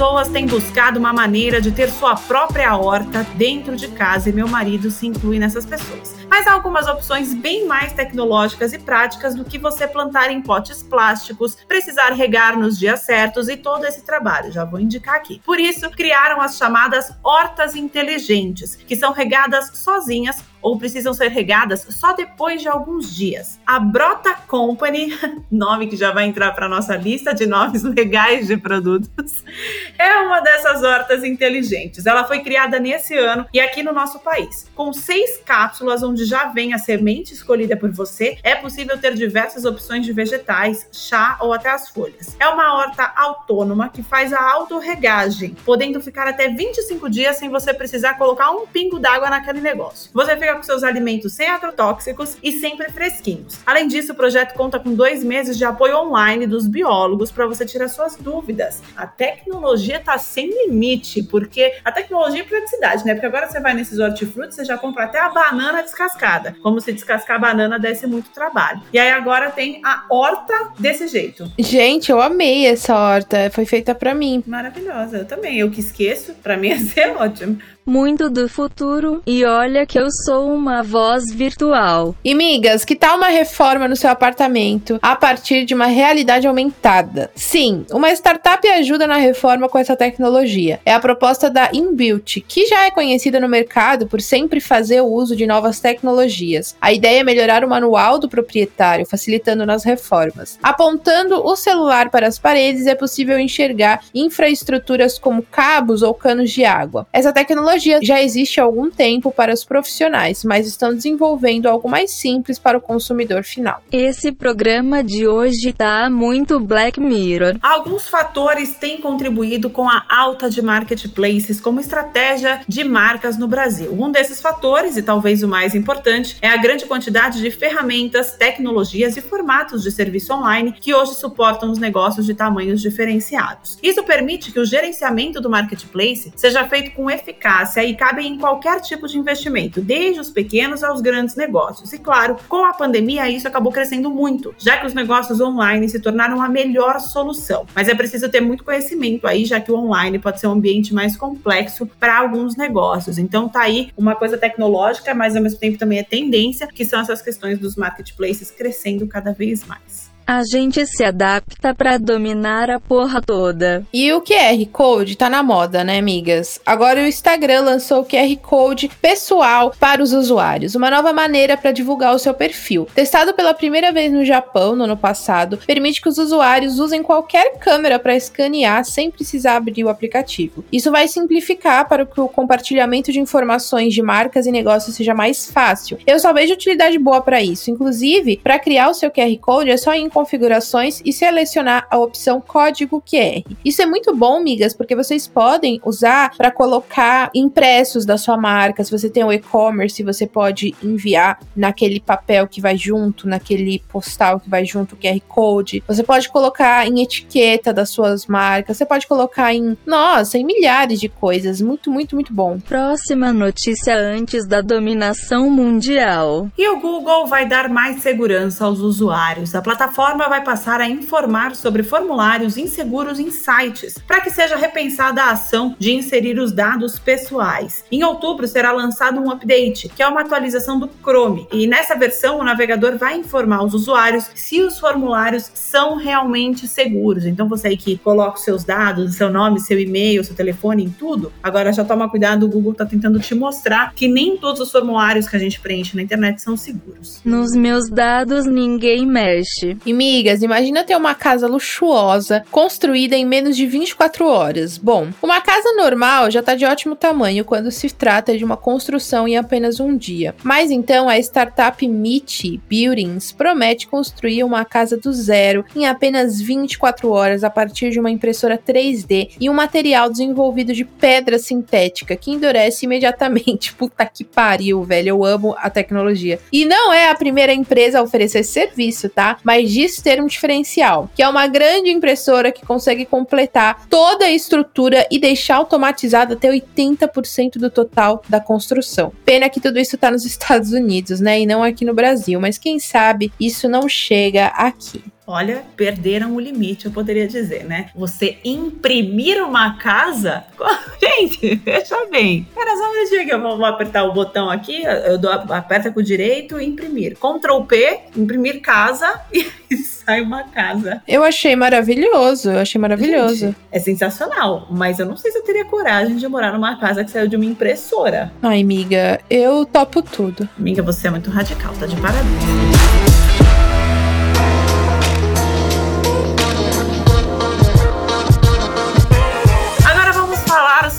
pessoas 0.00 0.30
têm 0.30 0.46
buscado 0.46 0.98
uma 0.98 1.12
maneira 1.12 1.60
de 1.60 1.70
ter 1.70 1.90
sua 1.90 2.14
própria 2.14 2.74
horta 2.74 3.22
dentro 3.34 3.76
de 3.76 3.86
casa 3.88 4.30
e 4.30 4.32
meu 4.32 4.48
marido 4.48 4.90
se 4.90 5.06
inclui 5.06 5.38
nessas 5.38 5.66
pessoas. 5.66 6.16
Mas 6.26 6.46
há 6.46 6.52
algumas 6.54 6.88
opções 6.88 7.34
bem 7.34 7.66
mais 7.66 7.92
tecnológicas 7.92 8.72
e 8.72 8.78
práticas 8.78 9.34
do 9.34 9.44
que 9.44 9.58
você 9.58 9.86
plantar 9.86 10.30
em 10.30 10.40
potes 10.40 10.82
plásticos, 10.82 11.54
precisar 11.68 12.14
regar 12.14 12.58
nos 12.58 12.78
dias 12.78 13.00
certos 13.00 13.50
e 13.50 13.58
todo 13.58 13.84
esse 13.84 14.00
trabalho. 14.00 14.50
Já 14.50 14.64
vou 14.64 14.80
indicar 14.80 15.16
aqui. 15.16 15.42
Por 15.44 15.60
isso, 15.60 15.90
criaram 15.90 16.40
as 16.40 16.56
chamadas 16.56 17.12
hortas 17.22 17.74
inteligentes, 17.74 18.74
que 18.74 18.96
são 18.96 19.12
regadas 19.12 19.70
sozinhas 19.74 20.42
ou 20.62 20.78
precisam 20.78 21.12
ser 21.12 21.28
regadas 21.28 21.86
só 21.90 22.12
depois 22.12 22.60
de 22.60 22.68
alguns 22.68 23.14
dias. 23.14 23.60
A 23.66 23.78
Brota 23.78 24.34
Company, 24.46 25.16
nome 25.50 25.86
que 25.86 25.96
já 25.96 26.12
vai 26.12 26.26
entrar 26.26 26.52
para 26.52 26.68
nossa 26.68 26.96
lista 26.96 27.34
de 27.34 27.46
nomes 27.46 27.82
legais 27.82 28.46
de 28.46 28.56
produtos, 28.56 29.44
é 29.98 30.14
uma 30.20 30.40
dessas 30.40 30.82
hortas 30.82 31.24
inteligentes. 31.24 32.06
Ela 32.06 32.24
foi 32.24 32.40
criada 32.40 32.78
nesse 32.78 33.16
ano 33.16 33.46
e 33.52 33.60
aqui 33.60 33.82
no 33.82 33.92
nosso 33.92 34.18
país. 34.20 34.68
Com 34.74 34.92
seis 34.92 35.38
cápsulas 35.44 36.02
onde 36.02 36.24
já 36.24 36.46
vem 36.46 36.74
a 36.74 36.78
semente 36.78 37.34
escolhida 37.34 37.76
por 37.76 37.90
você, 37.90 38.38
é 38.42 38.54
possível 38.54 38.98
ter 38.98 39.14
diversas 39.14 39.64
opções 39.64 40.04
de 40.04 40.12
vegetais, 40.12 40.88
chá 40.92 41.36
ou 41.40 41.52
até 41.52 41.70
as 41.70 41.88
folhas. 41.88 42.36
É 42.38 42.48
uma 42.48 42.74
horta 42.74 43.12
autônoma 43.16 43.88
que 43.88 44.02
faz 44.02 44.32
a 44.32 44.50
autorregagem, 44.52 45.56
podendo 45.64 46.00
ficar 46.00 46.26
até 46.26 46.48
25 46.48 47.08
dias 47.08 47.36
sem 47.36 47.48
você 47.48 47.72
precisar 47.72 48.14
colocar 48.14 48.50
um 48.50 48.66
pingo 48.66 48.98
d'água 48.98 49.30
naquele 49.30 49.60
negócio. 49.60 50.10
Você 50.14 50.36
fica 50.36 50.49
com 50.54 50.62
seus 50.62 50.82
alimentos 50.82 51.32
sem 51.32 51.48
agrotóxicos 51.48 52.36
e 52.42 52.52
sempre 52.52 52.90
fresquinhos. 52.90 53.58
Além 53.66 53.86
disso, 53.88 54.12
o 54.12 54.14
projeto 54.14 54.54
conta 54.54 54.78
com 54.78 54.94
dois 54.94 55.22
meses 55.24 55.56
de 55.56 55.64
apoio 55.64 55.96
online 55.98 56.46
dos 56.46 56.66
biólogos 56.66 57.30
para 57.30 57.46
você 57.46 57.64
tirar 57.64 57.88
suas 57.88 58.16
dúvidas. 58.16 58.82
A 58.96 59.06
tecnologia 59.06 59.96
está 59.96 60.18
sem 60.18 60.50
limite, 60.66 61.22
porque 61.22 61.74
a 61.84 61.92
tecnologia 61.92 62.42
é 62.42 62.44
praticidade, 62.44 63.04
né? 63.04 63.14
Porque 63.14 63.26
agora 63.26 63.48
você 63.48 63.60
vai 63.60 63.74
nesses 63.74 63.98
hortifrutos, 63.98 64.56
você 64.56 64.64
já 64.64 64.76
compra 64.76 65.04
até 65.04 65.18
a 65.18 65.28
banana 65.28 65.82
descascada, 65.82 66.54
como 66.62 66.80
se 66.80 66.92
descascar 66.92 67.36
a 67.36 67.40
banana 67.40 67.78
desse 67.78 68.06
muito 68.06 68.30
trabalho. 68.30 68.80
E 68.92 68.98
aí 68.98 69.10
agora 69.10 69.50
tem 69.50 69.80
a 69.84 70.04
horta 70.10 70.72
desse 70.78 71.08
jeito. 71.08 71.50
Gente, 71.58 72.10
eu 72.10 72.20
amei 72.20 72.66
essa 72.66 72.96
horta, 72.96 73.50
foi 73.50 73.64
feita 73.64 73.94
para 73.94 74.14
mim. 74.14 74.42
Maravilhosa, 74.46 75.18
eu 75.18 75.24
também. 75.24 75.58
Eu 75.58 75.70
que 75.70 75.80
esqueço, 75.80 76.34
para 76.34 76.56
mim 76.56 76.68
ia 76.70 76.78
ser 76.78 77.16
ótimo 77.16 77.58
muito 77.86 78.28
do 78.28 78.48
futuro, 78.48 79.22
e 79.26 79.44
olha 79.44 79.86
que 79.86 79.98
eu 79.98 80.10
sou 80.10 80.52
uma 80.52 80.82
voz 80.82 81.24
virtual. 81.32 82.14
E 82.24 82.34
migas, 82.34 82.84
que 82.84 82.94
tal 82.94 83.16
uma 83.16 83.28
reforma 83.28 83.88
no 83.88 83.96
seu 83.96 84.10
apartamento 84.10 84.98
a 85.02 85.16
partir 85.16 85.64
de 85.64 85.74
uma 85.74 85.86
realidade 85.86 86.46
aumentada? 86.46 87.30
Sim, 87.34 87.84
uma 87.90 88.10
startup 88.12 88.66
ajuda 88.68 89.06
na 89.06 89.16
reforma 89.16 89.68
com 89.68 89.78
essa 89.78 89.96
tecnologia. 89.96 90.80
É 90.84 90.92
a 90.92 91.00
proposta 91.00 91.48
da 91.48 91.70
Inbuilt, 91.72 92.42
que 92.46 92.66
já 92.66 92.84
é 92.84 92.90
conhecida 92.90 93.40
no 93.40 93.48
mercado 93.48 94.06
por 94.06 94.20
sempre 94.20 94.60
fazer 94.60 95.00
o 95.00 95.06
uso 95.06 95.34
de 95.34 95.46
novas 95.46 95.80
tecnologias. 95.80 96.76
A 96.80 96.92
ideia 96.92 97.20
é 97.20 97.24
melhorar 97.24 97.64
o 97.64 97.68
manual 97.68 98.18
do 98.18 98.28
proprietário, 98.28 99.06
facilitando 99.06 99.66
nas 99.66 99.84
reformas. 99.84 100.58
Apontando 100.62 101.44
o 101.44 101.56
celular 101.56 102.10
para 102.10 102.26
as 102.28 102.38
paredes, 102.38 102.86
é 102.86 102.94
possível 102.94 103.38
enxergar 103.38 104.00
infraestruturas 104.14 105.18
como 105.18 105.42
cabos 105.42 106.02
ou 106.02 106.14
canos 106.14 106.50
de 106.50 106.64
água. 106.64 107.06
Essa 107.12 107.32
tecnologia 107.32 107.69
tecnologia 107.70 108.00
já 108.02 108.20
existe 108.20 108.60
há 108.60 108.64
algum 108.64 108.90
tempo 108.90 109.30
para 109.30 109.52
os 109.52 109.64
profissionais, 109.64 110.42
mas 110.44 110.66
estão 110.66 110.92
desenvolvendo 110.92 111.66
algo 111.66 111.88
mais 111.88 112.10
simples 112.10 112.58
para 112.58 112.76
o 112.76 112.80
consumidor 112.80 113.44
final. 113.44 113.82
Esse 113.92 114.32
programa 114.32 115.04
de 115.04 115.28
hoje 115.28 115.72
tá 115.72 116.10
muito 116.10 116.58
Black 116.58 116.98
Mirror. 116.98 117.56
Alguns 117.62 118.08
fatores 118.08 118.74
têm 118.74 119.00
contribuído 119.00 119.70
com 119.70 119.88
a 119.88 120.04
alta 120.08 120.50
de 120.50 120.60
marketplaces 120.60 121.60
como 121.60 121.80
estratégia 121.80 122.62
de 122.66 122.82
marcas 122.82 123.38
no 123.38 123.46
Brasil. 123.46 123.92
Um 123.92 124.10
desses 124.10 124.40
fatores, 124.40 124.96
e 124.96 125.02
talvez 125.02 125.42
o 125.42 125.48
mais 125.48 125.74
importante, 125.74 126.36
é 126.42 126.48
a 126.48 126.56
grande 126.56 126.86
quantidade 126.86 127.40
de 127.40 127.50
ferramentas, 127.50 128.32
tecnologias 128.32 129.16
e 129.16 129.20
formatos 129.20 129.82
de 129.82 129.92
serviço 129.92 130.32
online 130.32 130.74
que 130.80 130.94
hoje 130.94 131.14
suportam 131.14 131.70
os 131.70 131.78
negócios 131.78 132.26
de 132.26 132.34
tamanhos 132.34 132.80
diferenciados. 132.80 133.78
Isso 133.82 134.02
permite 134.02 134.50
que 134.50 134.58
o 134.58 134.64
gerenciamento 134.64 135.40
do 135.40 135.50
marketplace 135.50 136.32
seja 136.34 136.66
feito 136.66 136.92
com 136.92 137.10
eficácia 137.10 137.59
eficácia 137.60 137.84
e 137.84 137.94
cabem 137.94 138.34
em 138.34 138.38
qualquer 138.38 138.80
tipo 138.80 139.06
de 139.06 139.18
investimento, 139.18 139.80
desde 139.80 140.20
os 140.20 140.30
pequenos 140.30 140.82
aos 140.82 141.00
grandes 141.00 141.36
negócios. 141.36 141.92
E 141.92 141.98
claro, 141.98 142.36
com 142.48 142.64
a 142.64 142.72
pandemia 142.72 143.28
isso 143.28 143.46
acabou 143.46 143.72
crescendo 143.72 144.10
muito, 144.10 144.54
já 144.58 144.78
que 144.78 144.86
os 144.86 144.94
negócios 144.94 145.40
online 145.40 145.88
se 145.88 146.00
tornaram 146.00 146.40
a 146.40 146.48
melhor 146.48 147.00
solução. 147.00 147.66
Mas 147.74 147.88
é 147.88 147.94
preciso 147.94 148.28
ter 148.28 148.40
muito 148.40 148.64
conhecimento 148.64 149.26
aí, 149.26 149.44
já 149.44 149.60
que 149.60 149.70
o 149.70 149.76
online 149.76 150.18
pode 150.18 150.40
ser 150.40 150.46
um 150.46 150.52
ambiente 150.52 150.94
mais 150.94 151.16
complexo 151.16 151.86
para 151.98 152.18
alguns 152.18 152.56
negócios. 152.56 153.18
Então 153.18 153.48
tá 153.48 153.62
aí 153.62 153.90
uma 153.96 154.14
coisa 154.14 154.38
tecnológica, 154.38 155.14
mas 155.14 155.36
ao 155.36 155.42
mesmo 155.42 155.58
tempo 155.58 155.78
também 155.78 155.98
é 155.98 156.02
tendência, 156.02 156.66
que 156.66 156.84
são 156.84 157.00
essas 157.00 157.22
questões 157.22 157.58
dos 157.58 157.76
marketplaces 157.76 158.50
crescendo 158.50 159.06
cada 159.06 159.32
vez 159.32 159.66
mais. 159.66 160.09
A 160.32 160.44
gente 160.44 160.86
se 160.86 161.02
adapta 161.02 161.74
para 161.74 161.98
dominar 161.98 162.70
a 162.70 162.78
porra 162.78 163.20
toda. 163.20 163.84
E 163.92 164.12
o 164.12 164.20
QR 164.20 164.64
Code 164.70 165.16
tá 165.16 165.28
na 165.28 165.42
moda, 165.42 165.82
né, 165.82 165.98
amigas? 165.98 166.60
Agora 166.64 167.00
o 167.00 167.06
Instagram 167.08 167.62
lançou 167.62 168.02
o 168.02 168.04
QR 168.04 168.36
Code 168.40 168.88
pessoal 169.02 169.74
para 169.80 170.00
os 170.00 170.12
usuários, 170.12 170.76
uma 170.76 170.88
nova 170.88 171.12
maneira 171.12 171.56
para 171.56 171.72
divulgar 171.72 172.14
o 172.14 172.18
seu 172.20 172.32
perfil. 172.32 172.86
Testado 172.94 173.34
pela 173.34 173.52
primeira 173.52 173.90
vez 173.90 174.12
no 174.12 174.24
Japão 174.24 174.76
no 174.76 174.84
ano 174.84 174.96
passado, 174.96 175.58
permite 175.66 176.00
que 176.00 176.08
os 176.08 176.16
usuários 176.16 176.78
usem 176.78 177.02
qualquer 177.02 177.58
câmera 177.58 177.98
para 177.98 178.14
escanear 178.14 178.84
sem 178.84 179.10
precisar 179.10 179.56
abrir 179.56 179.82
o 179.82 179.88
aplicativo. 179.88 180.64
Isso 180.70 180.92
vai 180.92 181.08
simplificar 181.08 181.88
para 181.88 182.06
que 182.06 182.20
o 182.20 182.28
compartilhamento 182.28 183.10
de 183.10 183.18
informações 183.18 183.92
de 183.92 184.00
marcas 184.00 184.46
e 184.46 184.52
negócios 184.52 184.94
seja 184.94 185.12
mais 185.12 185.50
fácil. 185.50 185.98
Eu 186.06 186.20
só 186.20 186.32
vejo 186.32 186.54
utilidade 186.54 186.96
boa 187.00 187.20
para 187.20 187.42
isso. 187.42 187.68
Inclusive, 187.68 188.36
para 188.36 188.60
criar 188.60 188.90
o 188.90 188.94
seu 188.94 189.10
QR 189.10 189.36
Code 189.40 189.70
é 189.70 189.76
só 189.76 189.92
em 189.92 190.08
configurações 190.20 191.00
e 191.02 191.14
selecionar 191.14 191.86
a 191.90 191.98
opção 191.98 192.42
código 192.42 193.00
QR. 193.00 193.42
Isso 193.64 193.80
é 193.80 193.86
muito 193.86 194.14
bom, 194.14 194.42
migas, 194.42 194.74
porque 194.74 194.94
vocês 194.94 195.26
podem 195.26 195.80
usar 195.82 196.36
para 196.36 196.50
colocar 196.50 197.30
impressos 197.34 198.04
da 198.04 198.18
sua 198.18 198.36
marca. 198.36 198.84
Se 198.84 198.90
você 198.90 199.08
tem 199.08 199.24
o 199.24 199.32
e-commerce, 199.32 200.02
você 200.02 200.26
pode 200.26 200.74
enviar 200.82 201.40
naquele 201.56 202.00
papel 202.00 202.46
que 202.46 202.60
vai 202.60 202.76
junto, 202.76 203.26
naquele 203.26 203.82
postal 203.88 204.38
que 204.38 204.50
vai 204.50 204.66
junto 204.66 204.94
o 204.94 204.98
QR 204.98 205.18
Code. 205.26 205.82
Você 205.88 206.02
pode 206.02 206.28
colocar 206.28 206.86
em 206.86 207.02
etiqueta 207.02 207.72
das 207.72 207.88
suas 207.88 208.26
marcas. 208.26 208.76
Você 208.76 208.84
pode 208.84 209.06
colocar 209.06 209.54
em, 209.54 209.74
nossa, 209.86 210.36
em 210.36 210.44
milhares 210.44 211.00
de 211.00 211.08
coisas. 211.08 211.62
Muito, 211.62 211.90
muito, 211.90 212.14
muito 212.14 212.34
bom. 212.34 212.60
Próxima 212.60 213.32
notícia 213.32 213.96
antes 213.96 214.46
da 214.46 214.60
dominação 214.60 215.48
mundial. 215.48 216.50
E 216.58 216.68
o 216.68 216.78
Google 216.78 217.26
vai 217.26 217.48
dar 217.48 217.70
mais 217.70 218.02
segurança 218.02 218.66
aos 218.66 218.80
usuários. 218.80 219.54
A 219.54 219.62
plataforma 219.62 220.09
plataforma 220.10 220.28
vai 220.28 220.42
passar 220.42 220.80
a 220.80 220.88
informar 220.88 221.54
sobre 221.54 221.82
formulários 221.82 222.56
inseguros 222.56 223.18
em 223.18 223.30
sites, 223.30 223.96
para 224.06 224.20
que 224.20 224.30
seja 224.30 224.56
repensada 224.56 225.22
a 225.22 225.32
ação 225.32 225.74
de 225.78 225.92
inserir 225.92 226.38
os 226.38 226.52
dados 226.52 226.98
pessoais. 226.98 227.84
Em 227.90 228.02
outubro 228.02 228.46
será 228.46 228.72
lançado 228.72 229.20
um 229.20 229.30
update, 229.30 229.88
que 229.88 230.02
é 230.02 230.08
uma 230.08 230.22
atualização 230.22 230.78
do 230.78 230.90
Chrome, 231.02 231.46
e 231.52 231.66
nessa 231.66 231.94
versão 231.94 232.38
o 232.38 232.44
navegador 232.44 232.96
vai 232.96 233.16
informar 233.16 233.62
os 233.64 233.74
usuários 233.74 234.30
se 234.34 234.60
os 234.62 234.78
formulários 234.78 235.50
são 235.54 235.96
realmente 235.96 236.66
seguros. 236.66 237.24
Então 237.24 237.48
você 237.48 237.68
aí 237.68 237.76
que 237.76 237.98
coloca 237.98 238.38
os 238.38 238.44
seus 238.44 238.64
dados, 238.64 239.14
seu 239.14 239.30
nome, 239.30 239.60
seu 239.60 239.78
e-mail, 239.78 240.24
seu 240.24 240.34
telefone 240.34 240.84
em 240.84 240.90
tudo, 240.90 241.32
agora 241.42 241.72
já 241.72 241.84
toma 241.84 242.08
cuidado, 242.08 242.46
o 242.46 242.48
Google 242.48 242.72
está 242.72 242.84
tentando 242.84 243.20
te 243.20 243.34
mostrar 243.34 243.94
que 243.94 244.08
nem 244.08 244.36
todos 244.36 244.60
os 244.60 244.72
formulários 244.72 245.28
que 245.28 245.36
a 245.36 245.38
gente 245.38 245.60
preenche 245.60 245.96
na 245.96 246.02
internet 246.02 246.42
são 246.42 246.56
seguros. 246.56 247.20
Nos 247.24 247.54
meus 247.54 247.88
dados 247.88 248.46
ninguém 248.46 249.06
mexe. 249.06 249.76
E 249.90 249.92
Migas, 249.92 250.40
imagina 250.40 250.84
ter 250.84 250.94
uma 250.94 251.16
casa 251.16 251.48
luxuosa, 251.48 252.44
construída 252.48 253.16
em 253.16 253.24
menos 253.24 253.56
de 253.56 253.66
24 253.66 254.24
horas. 254.24 254.78
Bom, 254.78 255.08
uma 255.20 255.40
casa 255.40 255.72
normal 255.72 256.30
já 256.30 256.40
tá 256.40 256.54
de 256.54 256.64
ótimo 256.64 256.94
tamanho 256.94 257.44
quando 257.44 257.72
se 257.72 257.90
trata 257.90 258.38
de 258.38 258.44
uma 258.44 258.56
construção 258.56 259.26
em 259.26 259.36
apenas 259.36 259.80
um 259.80 259.96
dia. 259.96 260.32
Mas 260.44 260.70
então 260.70 261.08
a 261.08 261.18
startup 261.18 261.88
Meet 261.88 262.60
Buildings 262.70 263.32
promete 263.32 263.88
construir 263.88 264.44
uma 264.44 264.64
casa 264.64 264.96
do 264.96 265.12
zero 265.12 265.64
em 265.74 265.88
apenas 265.88 266.40
24 266.40 267.10
horas 267.10 267.42
a 267.42 267.50
partir 267.50 267.90
de 267.90 267.98
uma 267.98 268.12
impressora 268.12 268.56
3D 268.56 269.30
e 269.40 269.50
um 269.50 269.54
material 269.54 270.08
desenvolvido 270.08 270.72
de 270.72 270.84
pedra 270.84 271.36
sintética 271.36 272.14
que 272.14 272.30
endurece 272.30 272.86
imediatamente. 272.86 273.74
Puta 273.74 274.06
que 274.06 274.22
pariu, 274.22 274.84
velho. 274.84 275.08
Eu 275.08 275.24
amo 275.24 275.56
a 275.58 275.68
tecnologia. 275.68 276.38
E 276.52 276.64
não 276.64 276.92
é 276.92 277.10
a 277.10 277.14
primeira 277.16 277.52
empresa 277.52 277.98
a 277.98 278.02
oferecer 278.02 278.44
serviço, 278.44 279.08
tá? 279.08 279.36
Mas 279.42 279.79
diz 279.80 279.92
isso 279.92 280.02
ter 280.02 280.20
um 280.20 280.26
diferencial, 280.26 281.10
que 281.14 281.22
é 281.22 281.28
uma 281.28 281.46
grande 281.46 281.90
impressora 281.90 282.52
que 282.52 282.64
consegue 282.64 283.04
completar 283.04 283.86
toda 283.88 284.26
a 284.26 284.30
estrutura 284.30 285.06
e 285.10 285.18
deixar 285.18 285.56
automatizado 285.56 286.34
até 286.34 286.48
80% 286.50 287.58
do 287.58 287.70
total 287.70 288.22
da 288.28 288.40
construção. 288.40 289.12
Pena 289.24 289.48
que 289.48 289.60
tudo 289.60 289.78
isso 289.78 289.96
está 289.96 290.10
nos 290.10 290.24
Estados 290.30 290.72
Unidos, 290.72 291.20
né, 291.20 291.40
e 291.40 291.46
não 291.46 291.62
aqui 291.62 291.84
no 291.84 291.94
Brasil, 291.94 292.40
mas 292.40 292.58
quem 292.58 292.78
sabe 292.78 293.32
isso 293.40 293.68
não 293.68 293.88
chega 293.88 294.46
aqui. 294.46 295.02
Olha, 295.30 295.64
perderam 295.76 296.34
o 296.34 296.40
limite, 296.40 296.86
eu 296.86 296.92
poderia 296.92 297.26
dizer, 297.26 297.64
né? 297.64 297.90
Você 297.94 298.38
imprimir 298.44 299.42
uma 299.42 299.76
casa. 299.78 300.44
Gente, 301.00 301.54
veja 301.56 301.96
bem. 302.10 302.46
Era 302.56 302.76
só 302.76 302.88
um 302.88 302.92
minutinho 302.92 303.24
que 303.24 303.32
eu 303.32 303.40
vou 303.40 303.64
apertar 303.64 304.04
o 304.04 304.12
botão 304.12 304.50
aqui, 304.50 304.82
eu 304.82 305.18
dou, 305.18 305.30
aperta 305.30 305.90
com 305.90 306.00
o 306.00 306.02
direito 306.02 306.60
e 306.60 306.66
imprimir. 306.66 307.16
Ctrl 307.16 307.62
P, 307.62 308.00
imprimir 308.16 308.60
casa 308.60 309.20
e 309.32 309.76
sai 309.76 310.20
uma 310.20 310.44
casa. 310.44 311.02
Eu 311.06 311.22
achei 311.22 311.54
maravilhoso, 311.54 312.50
eu 312.50 312.58
achei 312.58 312.80
maravilhoso. 312.80 313.46
Gente, 313.46 313.56
é 313.70 313.78
sensacional, 313.78 314.66
mas 314.70 314.98
eu 314.98 315.06
não 315.06 315.16
sei 315.16 315.30
se 315.30 315.38
eu 315.38 315.44
teria 315.44 315.64
coragem 315.64 316.16
de 316.16 316.26
morar 316.28 316.52
numa 316.52 316.78
casa 316.78 317.04
que 317.04 317.10
saiu 317.10 317.28
de 317.28 317.36
uma 317.36 317.44
impressora. 317.44 318.32
Ai, 318.42 318.60
amiga, 318.60 319.20
eu 319.30 319.64
topo 319.64 320.02
tudo. 320.02 320.48
Amiga, 320.58 320.82
você 320.82 321.06
é 321.06 321.10
muito 321.10 321.30
radical, 321.30 321.72
tá 321.78 321.86
de 321.86 321.96
parabéns. 321.96 322.99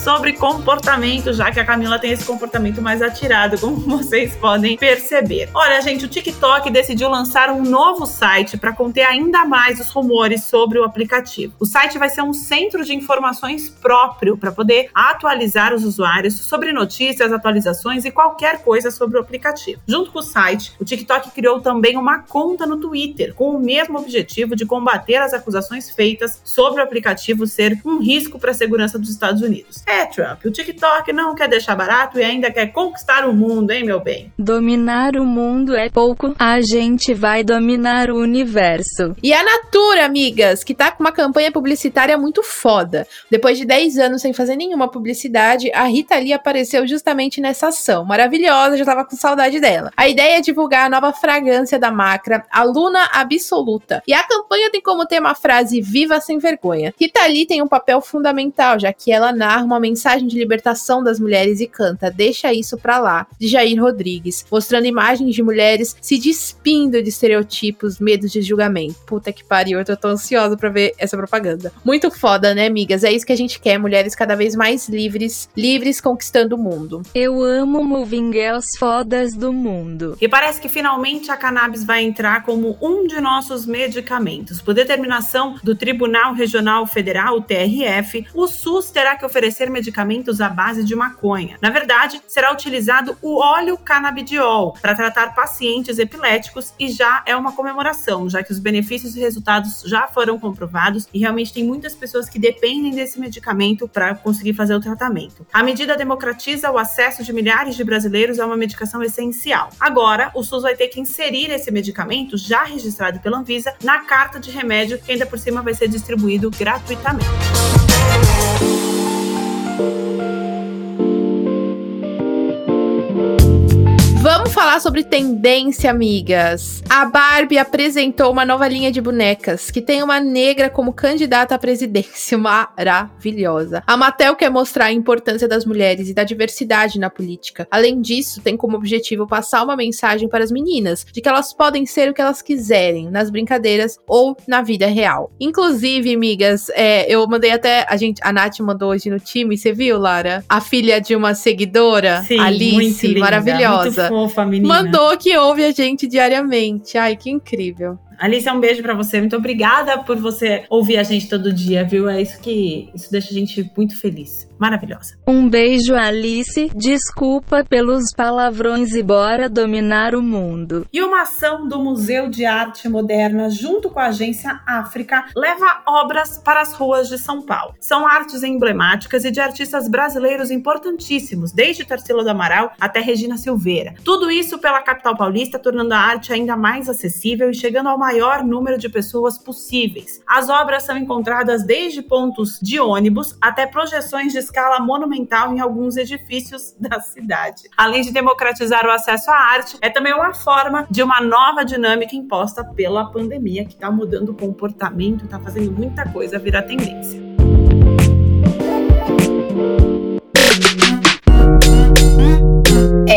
Sobre 0.03 0.33
comportamento, 0.33 1.31
já 1.31 1.51
que 1.51 1.59
a 1.59 1.65
Camila 1.65 1.99
tem 1.99 2.11
esse 2.11 2.25
comportamento 2.25 2.81
mais 2.81 3.03
atirado, 3.03 3.59
como 3.59 3.75
vocês 3.97 4.35
podem 4.35 4.75
perceber. 4.75 5.47
Olha, 5.53 5.79
gente, 5.79 6.05
o 6.05 6.07
TikTok 6.07 6.71
decidiu 6.71 7.07
lançar 7.07 7.51
um 7.51 7.61
novo 7.61 8.07
site 8.07 8.57
para 8.57 8.73
conter 8.73 9.03
ainda 9.03 9.45
mais 9.45 9.79
os 9.79 9.89
rumores 9.89 10.45
sobre 10.45 10.79
o 10.79 10.83
aplicativo. 10.83 11.53
O 11.59 11.67
site 11.67 11.99
vai 11.99 12.09
ser 12.09 12.23
um 12.23 12.33
centro 12.33 12.83
de 12.83 12.95
informações 12.95 13.69
próprio 13.69 14.35
para 14.35 14.51
poder 14.51 14.89
atualizar 14.93 15.71
os 15.71 15.85
usuários 15.85 16.33
sobre 16.39 16.73
notícias, 16.73 17.31
atualizações 17.31 18.03
e 18.03 18.09
qualquer 18.09 18.63
coisa 18.63 18.89
sobre 18.89 19.19
o 19.19 19.21
aplicativo. 19.21 19.81
Junto 19.87 20.11
com 20.11 20.19
o 20.19 20.23
site, 20.23 20.73
o 20.79 20.85
TikTok 20.85 21.29
criou 21.29 21.61
também 21.61 21.95
uma 21.95 22.19
conta 22.19 22.65
no 22.65 22.77
Twitter 22.77 23.35
com 23.35 23.55
o 23.55 23.59
mesmo 23.59 23.99
objetivo 23.99 24.55
de 24.55 24.65
combater 24.65 25.17
as 25.17 25.31
acusações 25.31 25.91
feitas 25.91 26.41
sobre 26.43 26.81
o 26.81 26.83
aplicativo 26.83 27.45
ser 27.45 27.79
um 27.85 27.99
risco 27.99 28.39
para 28.39 28.49
a 28.49 28.55
segurança 28.55 28.97
dos 28.97 29.09
Estados 29.09 29.43
Unidos. 29.43 29.83
É, 29.91 30.05
Trump, 30.05 30.45
o 30.45 30.49
TikTok 30.49 31.11
não 31.11 31.35
quer 31.35 31.49
deixar 31.49 31.75
barato 31.75 32.17
e 32.17 32.23
ainda 32.23 32.49
quer 32.49 32.67
conquistar 32.67 33.27
o 33.27 33.33
mundo, 33.33 33.71
hein, 33.71 33.83
meu 33.83 33.99
bem? 33.99 34.31
Dominar 34.39 35.17
o 35.17 35.25
mundo 35.25 35.75
é 35.75 35.89
pouco, 35.89 36.33
a 36.39 36.61
gente 36.61 37.13
vai 37.13 37.43
dominar 37.43 38.09
o 38.09 38.17
universo. 38.17 39.13
E 39.21 39.33
a 39.33 39.43
Natura, 39.43 40.05
amigas, 40.05 40.63
que 40.63 40.73
tá 40.73 40.91
com 40.91 41.03
uma 41.03 41.11
campanha 41.11 41.51
publicitária 41.51 42.17
muito 42.17 42.41
foda. 42.41 43.05
Depois 43.29 43.57
de 43.57 43.65
10 43.65 43.97
anos 43.97 44.21
sem 44.21 44.31
fazer 44.31 44.55
nenhuma 44.55 44.87
publicidade, 44.87 45.69
a 45.73 45.83
Rita 45.83 46.15
Lee 46.15 46.31
apareceu 46.31 46.87
justamente 46.87 47.41
nessa 47.41 47.67
ação. 47.67 48.05
Maravilhosa, 48.05 48.77
já 48.77 48.85
tava 48.85 49.03
com 49.03 49.17
saudade 49.17 49.59
dela. 49.59 49.91
A 49.97 50.07
ideia 50.07 50.37
é 50.37 50.41
divulgar 50.41 50.85
a 50.85 50.89
nova 50.89 51.11
fragrância 51.11 51.77
da 51.77 51.91
Macra, 51.91 52.45
a 52.49 52.63
Luna 52.63 53.09
Absoluta. 53.11 54.01
E 54.07 54.13
a 54.13 54.23
campanha 54.23 54.71
tem 54.71 54.81
como 54.81 55.05
tema 55.05 55.31
a 55.31 55.35
frase 55.35 55.81
Viva 55.81 56.21
sem 56.21 56.39
vergonha. 56.39 56.93
Rita 56.97 57.25
Lee 57.27 57.45
tem 57.45 57.61
um 57.61 57.67
papel 57.67 57.99
fundamental, 57.99 58.79
já 58.79 58.93
que 58.93 59.11
ela 59.11 59.33
narra 59.33 59.65
uma 59.65 59.80
mensagem 59.81 60.27
de 60.27 60.37
libertação 60.37 61.03
das 61.03 61.19
mulheres 61.19 61.59
e 61.59 61.67
canta 61.67 62.09
Deixa 62.09 62.53
Isso 62.53 62.77
Pra 62.77 62.99
Lá, 62.99 63.27
de 63.37 63.47
Jair 63.47 63.81
Rodrigues, 63.81 64.45
mostrando 64.49 64.85
imagens 64.85 65.35
de 65.35 65.43
mulheres 65.43 65.95
se 66.01 66.17
despindo 66.17 67.01
de 67.01 67.09
estereotipos, 67.09 67.99
medos 67.99 68.31
de 68.31 68.41
julgamento. 68.41 68.95
Puta 69.05 69.33
que 69.33 69.43
pariu, 69.43 69.79
eu 69.79 69.85
tô 69.85 69.97
tão 69.97 70.11
ansiosa 70.11 70.55
pra 70.55 70.69
ver 70.69 70.93
essa 70.97 71.17
propaganda. 71.17 71.73
Muito 71.83 72.11
foda, 72.11 72.53
né, 72.53 72.67
amigas? 72.67 73.03
É 73.03 73.11
isso 73.11 73.25
que 73.25 73.33
a 73.33 73.37
gente 73.37 73.59
quer, 73.59 73.77
mulheres 73.77 74.15
cada 74.15 74.35
vez 74.35 74.55
mais 74.55 74.87
livres, 74.87 75.49
livres 75.57 75.99
conquistando 75.99 76.55
o 76.55 76.59
mundo. 76.59 77.01
Eu 77.15 77.41
amo 77.41 77.83
Moving 77.83 78.31
Girls 78.31 78.77
fodas 78.77 79.33
do 79.33 79.51
mundo. 79.51 80.15
E 80.21 80.27
parece 80.27 80.61
que 80.61 80.69
finalmente 80.69 81.31
a 81.31 81.37
cannabis 81.37 81.83
vai 81.83 82.03
entrar 82.03 82.43
como 82.43 82.77
um 82.81 83.07
de 83.07 83.19
nossos 83.19 83.65
medicamentos. 83.65 84.61
Por 84.61 84.73
determinação 84.73 85.55
do 85.63 85.75
Tribunal 85.75 86.33
Regional 86.33 86.85
Federal, 86.85 87.37
o 87.37 87.41
TRF, 87.41 88.27
o 88.33 88.47
SUS 88.47 88.91
terá 88.91 89.15
que 89.15 89.25
oferecer 89.25 89.69
medicamentos 89.71 90.41
à 90.41 90.49
base 90.49 90.83
de 90.83 90.95
maconha. 90.95 91.57
Na 91.61 91.69
verdade, 91.69 92.21
será 92.27 92.51
utilizado 92.51 93.17
o 93.21 93.39
óleo 93.39 93.77
canabidiol 93.77 94.73
para 94.81 94.93
tratar 94.93 95.33
pacientes 95.33 95.97
epiléticos 95.97 96.73
e 96.79 96.89
já 96.89 97.23
é 97.25 97.35
uma 97.35 97.53
comemoração, 97.53 98.29
já 98.29 98.43
que 98.43 98.51
os 98.51 98.59
benefícios 98.59 99.15
e 99.15 99.19
resultados 99.19 99.83
já 99.85 100.07
foram 100.07 100.39
comprovados 100.39 101.07
e 101.13 101.19
realmente 101.19 101.53
tem 101.53 101.63
muitas 101.63 101.95
pessoas 101.95 102.29
que 102.29 102.37
dependem 102.37 102.91
desse 102.91 103.19
medicamento 103.19 103.87
para 103.87 104.13
conseguir 104.15 104.53
fazer 104.53 104.75
o 104.75 104.79
tratamento. 104.79 105.45
A 105.51 105.63
medida 105.63 105.95
democratiza 105.95 106.69
o 106.69 106.77
acesso 106.77 107.23
de 107.23 107.33
milhares 107.33 107.75
de 107.75 107.83
brasileiros 107.83 108.39
a 108.39 108.45
uma 108.45 108.57
medicação 108.57 109.01
essencial. 109.01 109.69
Agora, 109.79 110.31
o 110.35 110.43
SUS 110.43 110.63
vai 110.63 110.75
ter 110.75 110.87
que 110.87 110.99
inserir 110.99 111.49
esse 111.49 111.71
medicamento 111.71 112.37
já 112.37 112.63
registrado 112.63 113.19
pela 113.19 113.37
Anvisa 113.37 113.73
na 113.83 113.99
carta 113.99 114.39
de 114.39 114.51
remédio 114.51 114.99
que 114.99 115.11
ainda 115.11 115.25
por 115.25 115.39
cima 115.39 115.61
vai 115.61 115.73
ser 115.73 115.87
distribuído 115.87 116.51
gratuitamente. 116.51 117.80
Falar 124.71 124.79
sobre 124.79 125.03
tendência, 125.03 125.91
amigas. 125.91 126.81
A 126.89 127.03
Barbie 127.03 127.57
apresentou 127.57 128.31
uma 128.31 128.45
nova 128.45 128.67
linha 128.69 128.89
de 128.89 129.01
bonecas 129.01 129.69
que 129.69 129.81
tem 129.81 130.01
uma 130.01 130.19
negra 130.21 130.69
como 130.69 130.93
candidata 130.93 131.55
à 131.55 131.57
presidência. 131.57 132.37
Maravilhosa. 132.39 133.83
A 133.85 133.97
Mattel 133.97 134.33
quer 134.35 134.49
mostrar 134.49 134.85
a 134.85 134.91
importância 134.93 135.45
das 135.45 135.65
mulheres 135.65 136.07
e 136.07 136.13
da 136.13 136.23
diversidade 136.23 136.99
na 136.99 137.09
política. 137.09 137.67
Além 137.69 137.99
disso, 137.99 138.39
tem 138.39 138.55
como 138.55 138.77
objetivo 138.77 139.27
passar 139.27 139.61
uma 139.63 139.75
mensagem 139.75 140.29
para 140.29 140.43
as 140.43 140.51
meninas 140.51 141.05
de 141.11 141.19
que 141.19 141.27
elas 141.27 141.51
podem 141.51 141.85
ser 141.85 142.09
o 142.09 142.13
que 142.13 142.21
elas 142.21 142.41
quiserem 142.41 143.09
nas 143.09 143.29
brincadeiras 143.29 143.97
ou 144.07 144.37
na 144.47 144.61
vida 144.61 144.87
real. 144.87 145.33
Inclusive, 145.37 146.13
amigas, 146.13 146.69
é, 146.69 147.11
eu 147.13 147.27
mandei 147.27 147.51
até. 147.51 147.85
A 147.89 147.97
gente, 147.97 148.21
a 148.23 148.31
Nath 148.31 148.59
mandou 148.61 148.91
hoje 148.91 149.09
no 149.09 149.19
time, 149.19 149.57
você 149.57 149.73
viu, 149.73 149.97
Lara? 149.97 150.45
A 150.47 150.61
filha 150.61 151.01
de 151.01 151.13
uma 151.13 151.35
seguidora, 151.35 152.23
Sim, 152.25 152.39
Alice, 152.39 153.15
maravilhosa 153.15 154.07
fofa, 154.21 154.45
menina. 154.45 154.60
Mandou 154.61 155.17
que 155.17 155.35
ouve 155.37 155.63
a 155.63 155.71
gente 155.71 156.07
diariamente. 156.07 156.97
Ai, 156.97 157.15
que 157.15 157.29
incrível. 157.29 157.97
Alice, 158.21 158.47
um 158.51 158.59
beijo 158.59 158.83
para 158.83 158.93
você. 158.93 159.19
Muito 159.19 159.35
obrigada 159.35 159.97
por 160.03 160.15
você 160.15 160.63
ouvir 160.69 160.97
a 160.97 161.03
gente 161.03 161.27
todo 161.27 161.51
dia, 161.51 161.83
viu? 161.83 162.07
É 162.07 162.21
isso 162.21 162.39
que 162.39 162.87
isso 162.93 163.11
deixa 163.11 163.31
a 163.31 163.33
gente 163.33 163.71
muito 163.75 163.99
feliz. 163.99 164.47
Maravilhosa. 164.59 165.17
Um 165.25 165.49
beijo, 165.49 165.95
Alice. 165.95 166.69
Desculpa 166.75 167.65
pelos 167.67 168.13
palavrões 168.13 168.93
e 168.93 169.01
bora 169.01 169.49
dominar 169.49 170.13
o 170.13 170.21
mundo. 170.21 170.85
E 170.93 171.01
uma 171.01 171.23
ação 171.23 171.67
do 171.67 171.79
Museu 171.79 172.29
de 172.29 172.45
Arte 172.45 172.87
Moderna, 172.87 173.49
junto 173.49 173.89
com 173.89 173.99
a 173.99 174.05
agência 174.05 174.61
África, 174.67 175.25
leva 175.35 175.81
obras 175.87 176.37
para 176.37 176.61
as 176.61 176.73
ruas 176.73 177.09
de 177.09 177.17
São 177.17 177.41
Paulo. 177.41 177.73
São 177.79 178.05
artes 178.05 178.43
emblemáticas 178.43 179.25
e 179.25 179.31
de 179.31 179.39
artistas 179.39 179.87
brasileiros 179.87 180.51
importantíssimos, 180.51 181.51
desde 181.51 181.83
Tarsila 181.83 182.23
do 182.23 182.29
Amaral 182.29 182.71
até 182.79 182.99
Regina 182.99 183.37
Silveira. 183.37 183.95
Tudo 184.05 184.29
isso 184.29 184.59
pela 184.59 184.83
capital 184.83 185.17
paulista, 185.17 185.57
tornando 185.57 185.95
a 185.95 185.97
arte 185.97 186.31
ainda 186.31 186.55
mais 186.55 186.87
acessível 186.87 187.49
e 187.49 187.55
chegando 187.55 187.89
ao 187.89 187.97
maior 187.97 188.10
maior 188.11 188.43
número 188.43 188.77
de 188.77 188.89
pessoas 188.89 189.37
possíveis. 189.37 190.21
As 190.27 190.49
obras 190.49 190.83
são 190.83 190.97
encontradas 190.97 191.63
desde 191.63 192.01
pontos 192.01 192.59
de 192.61 192.77
ônibus 192.77 193.37
até 193.39 193.65
projeções 193.65 194.33
de 194.33 194.39
escala 194.39 194.81
monumental 194.81 195.55
em 195.55 195.61
alguns 195.61 195.95
edifícios 195.95 196.75
da 196.79 196.99
cidade. 196.99 197.63
Além 197.77 198.01
de 198.01 198.11
democratizar 198.11 198.85
o 198.85 198.91
acesso 198.91 199.31
à 199.31 199.35
arte, 199.35 199.77
é 199.81 199.89
também 199.89 200.13
uma 200.13 200.33
forma 200.33 200.85
de 200.91 201.01
uma 201.01 201.21
nova 201.21 201.63
dinâmica 201.63 202.15
imposta 202.15 202.65
pela 202.65 203.05
pandemia, 203.05 203.65
que 203.65 203.73
está 203.73 203.89
mudando 203.89 204.29
o 204.29 204.35
comportamento, 204.35 205.23
está 205.23 205.39
fazendo 205.39 205.71
muita 205.71 206.07
coisa 206.09 206.37
virar 206.37 206.63
tendência. 206.63 207.30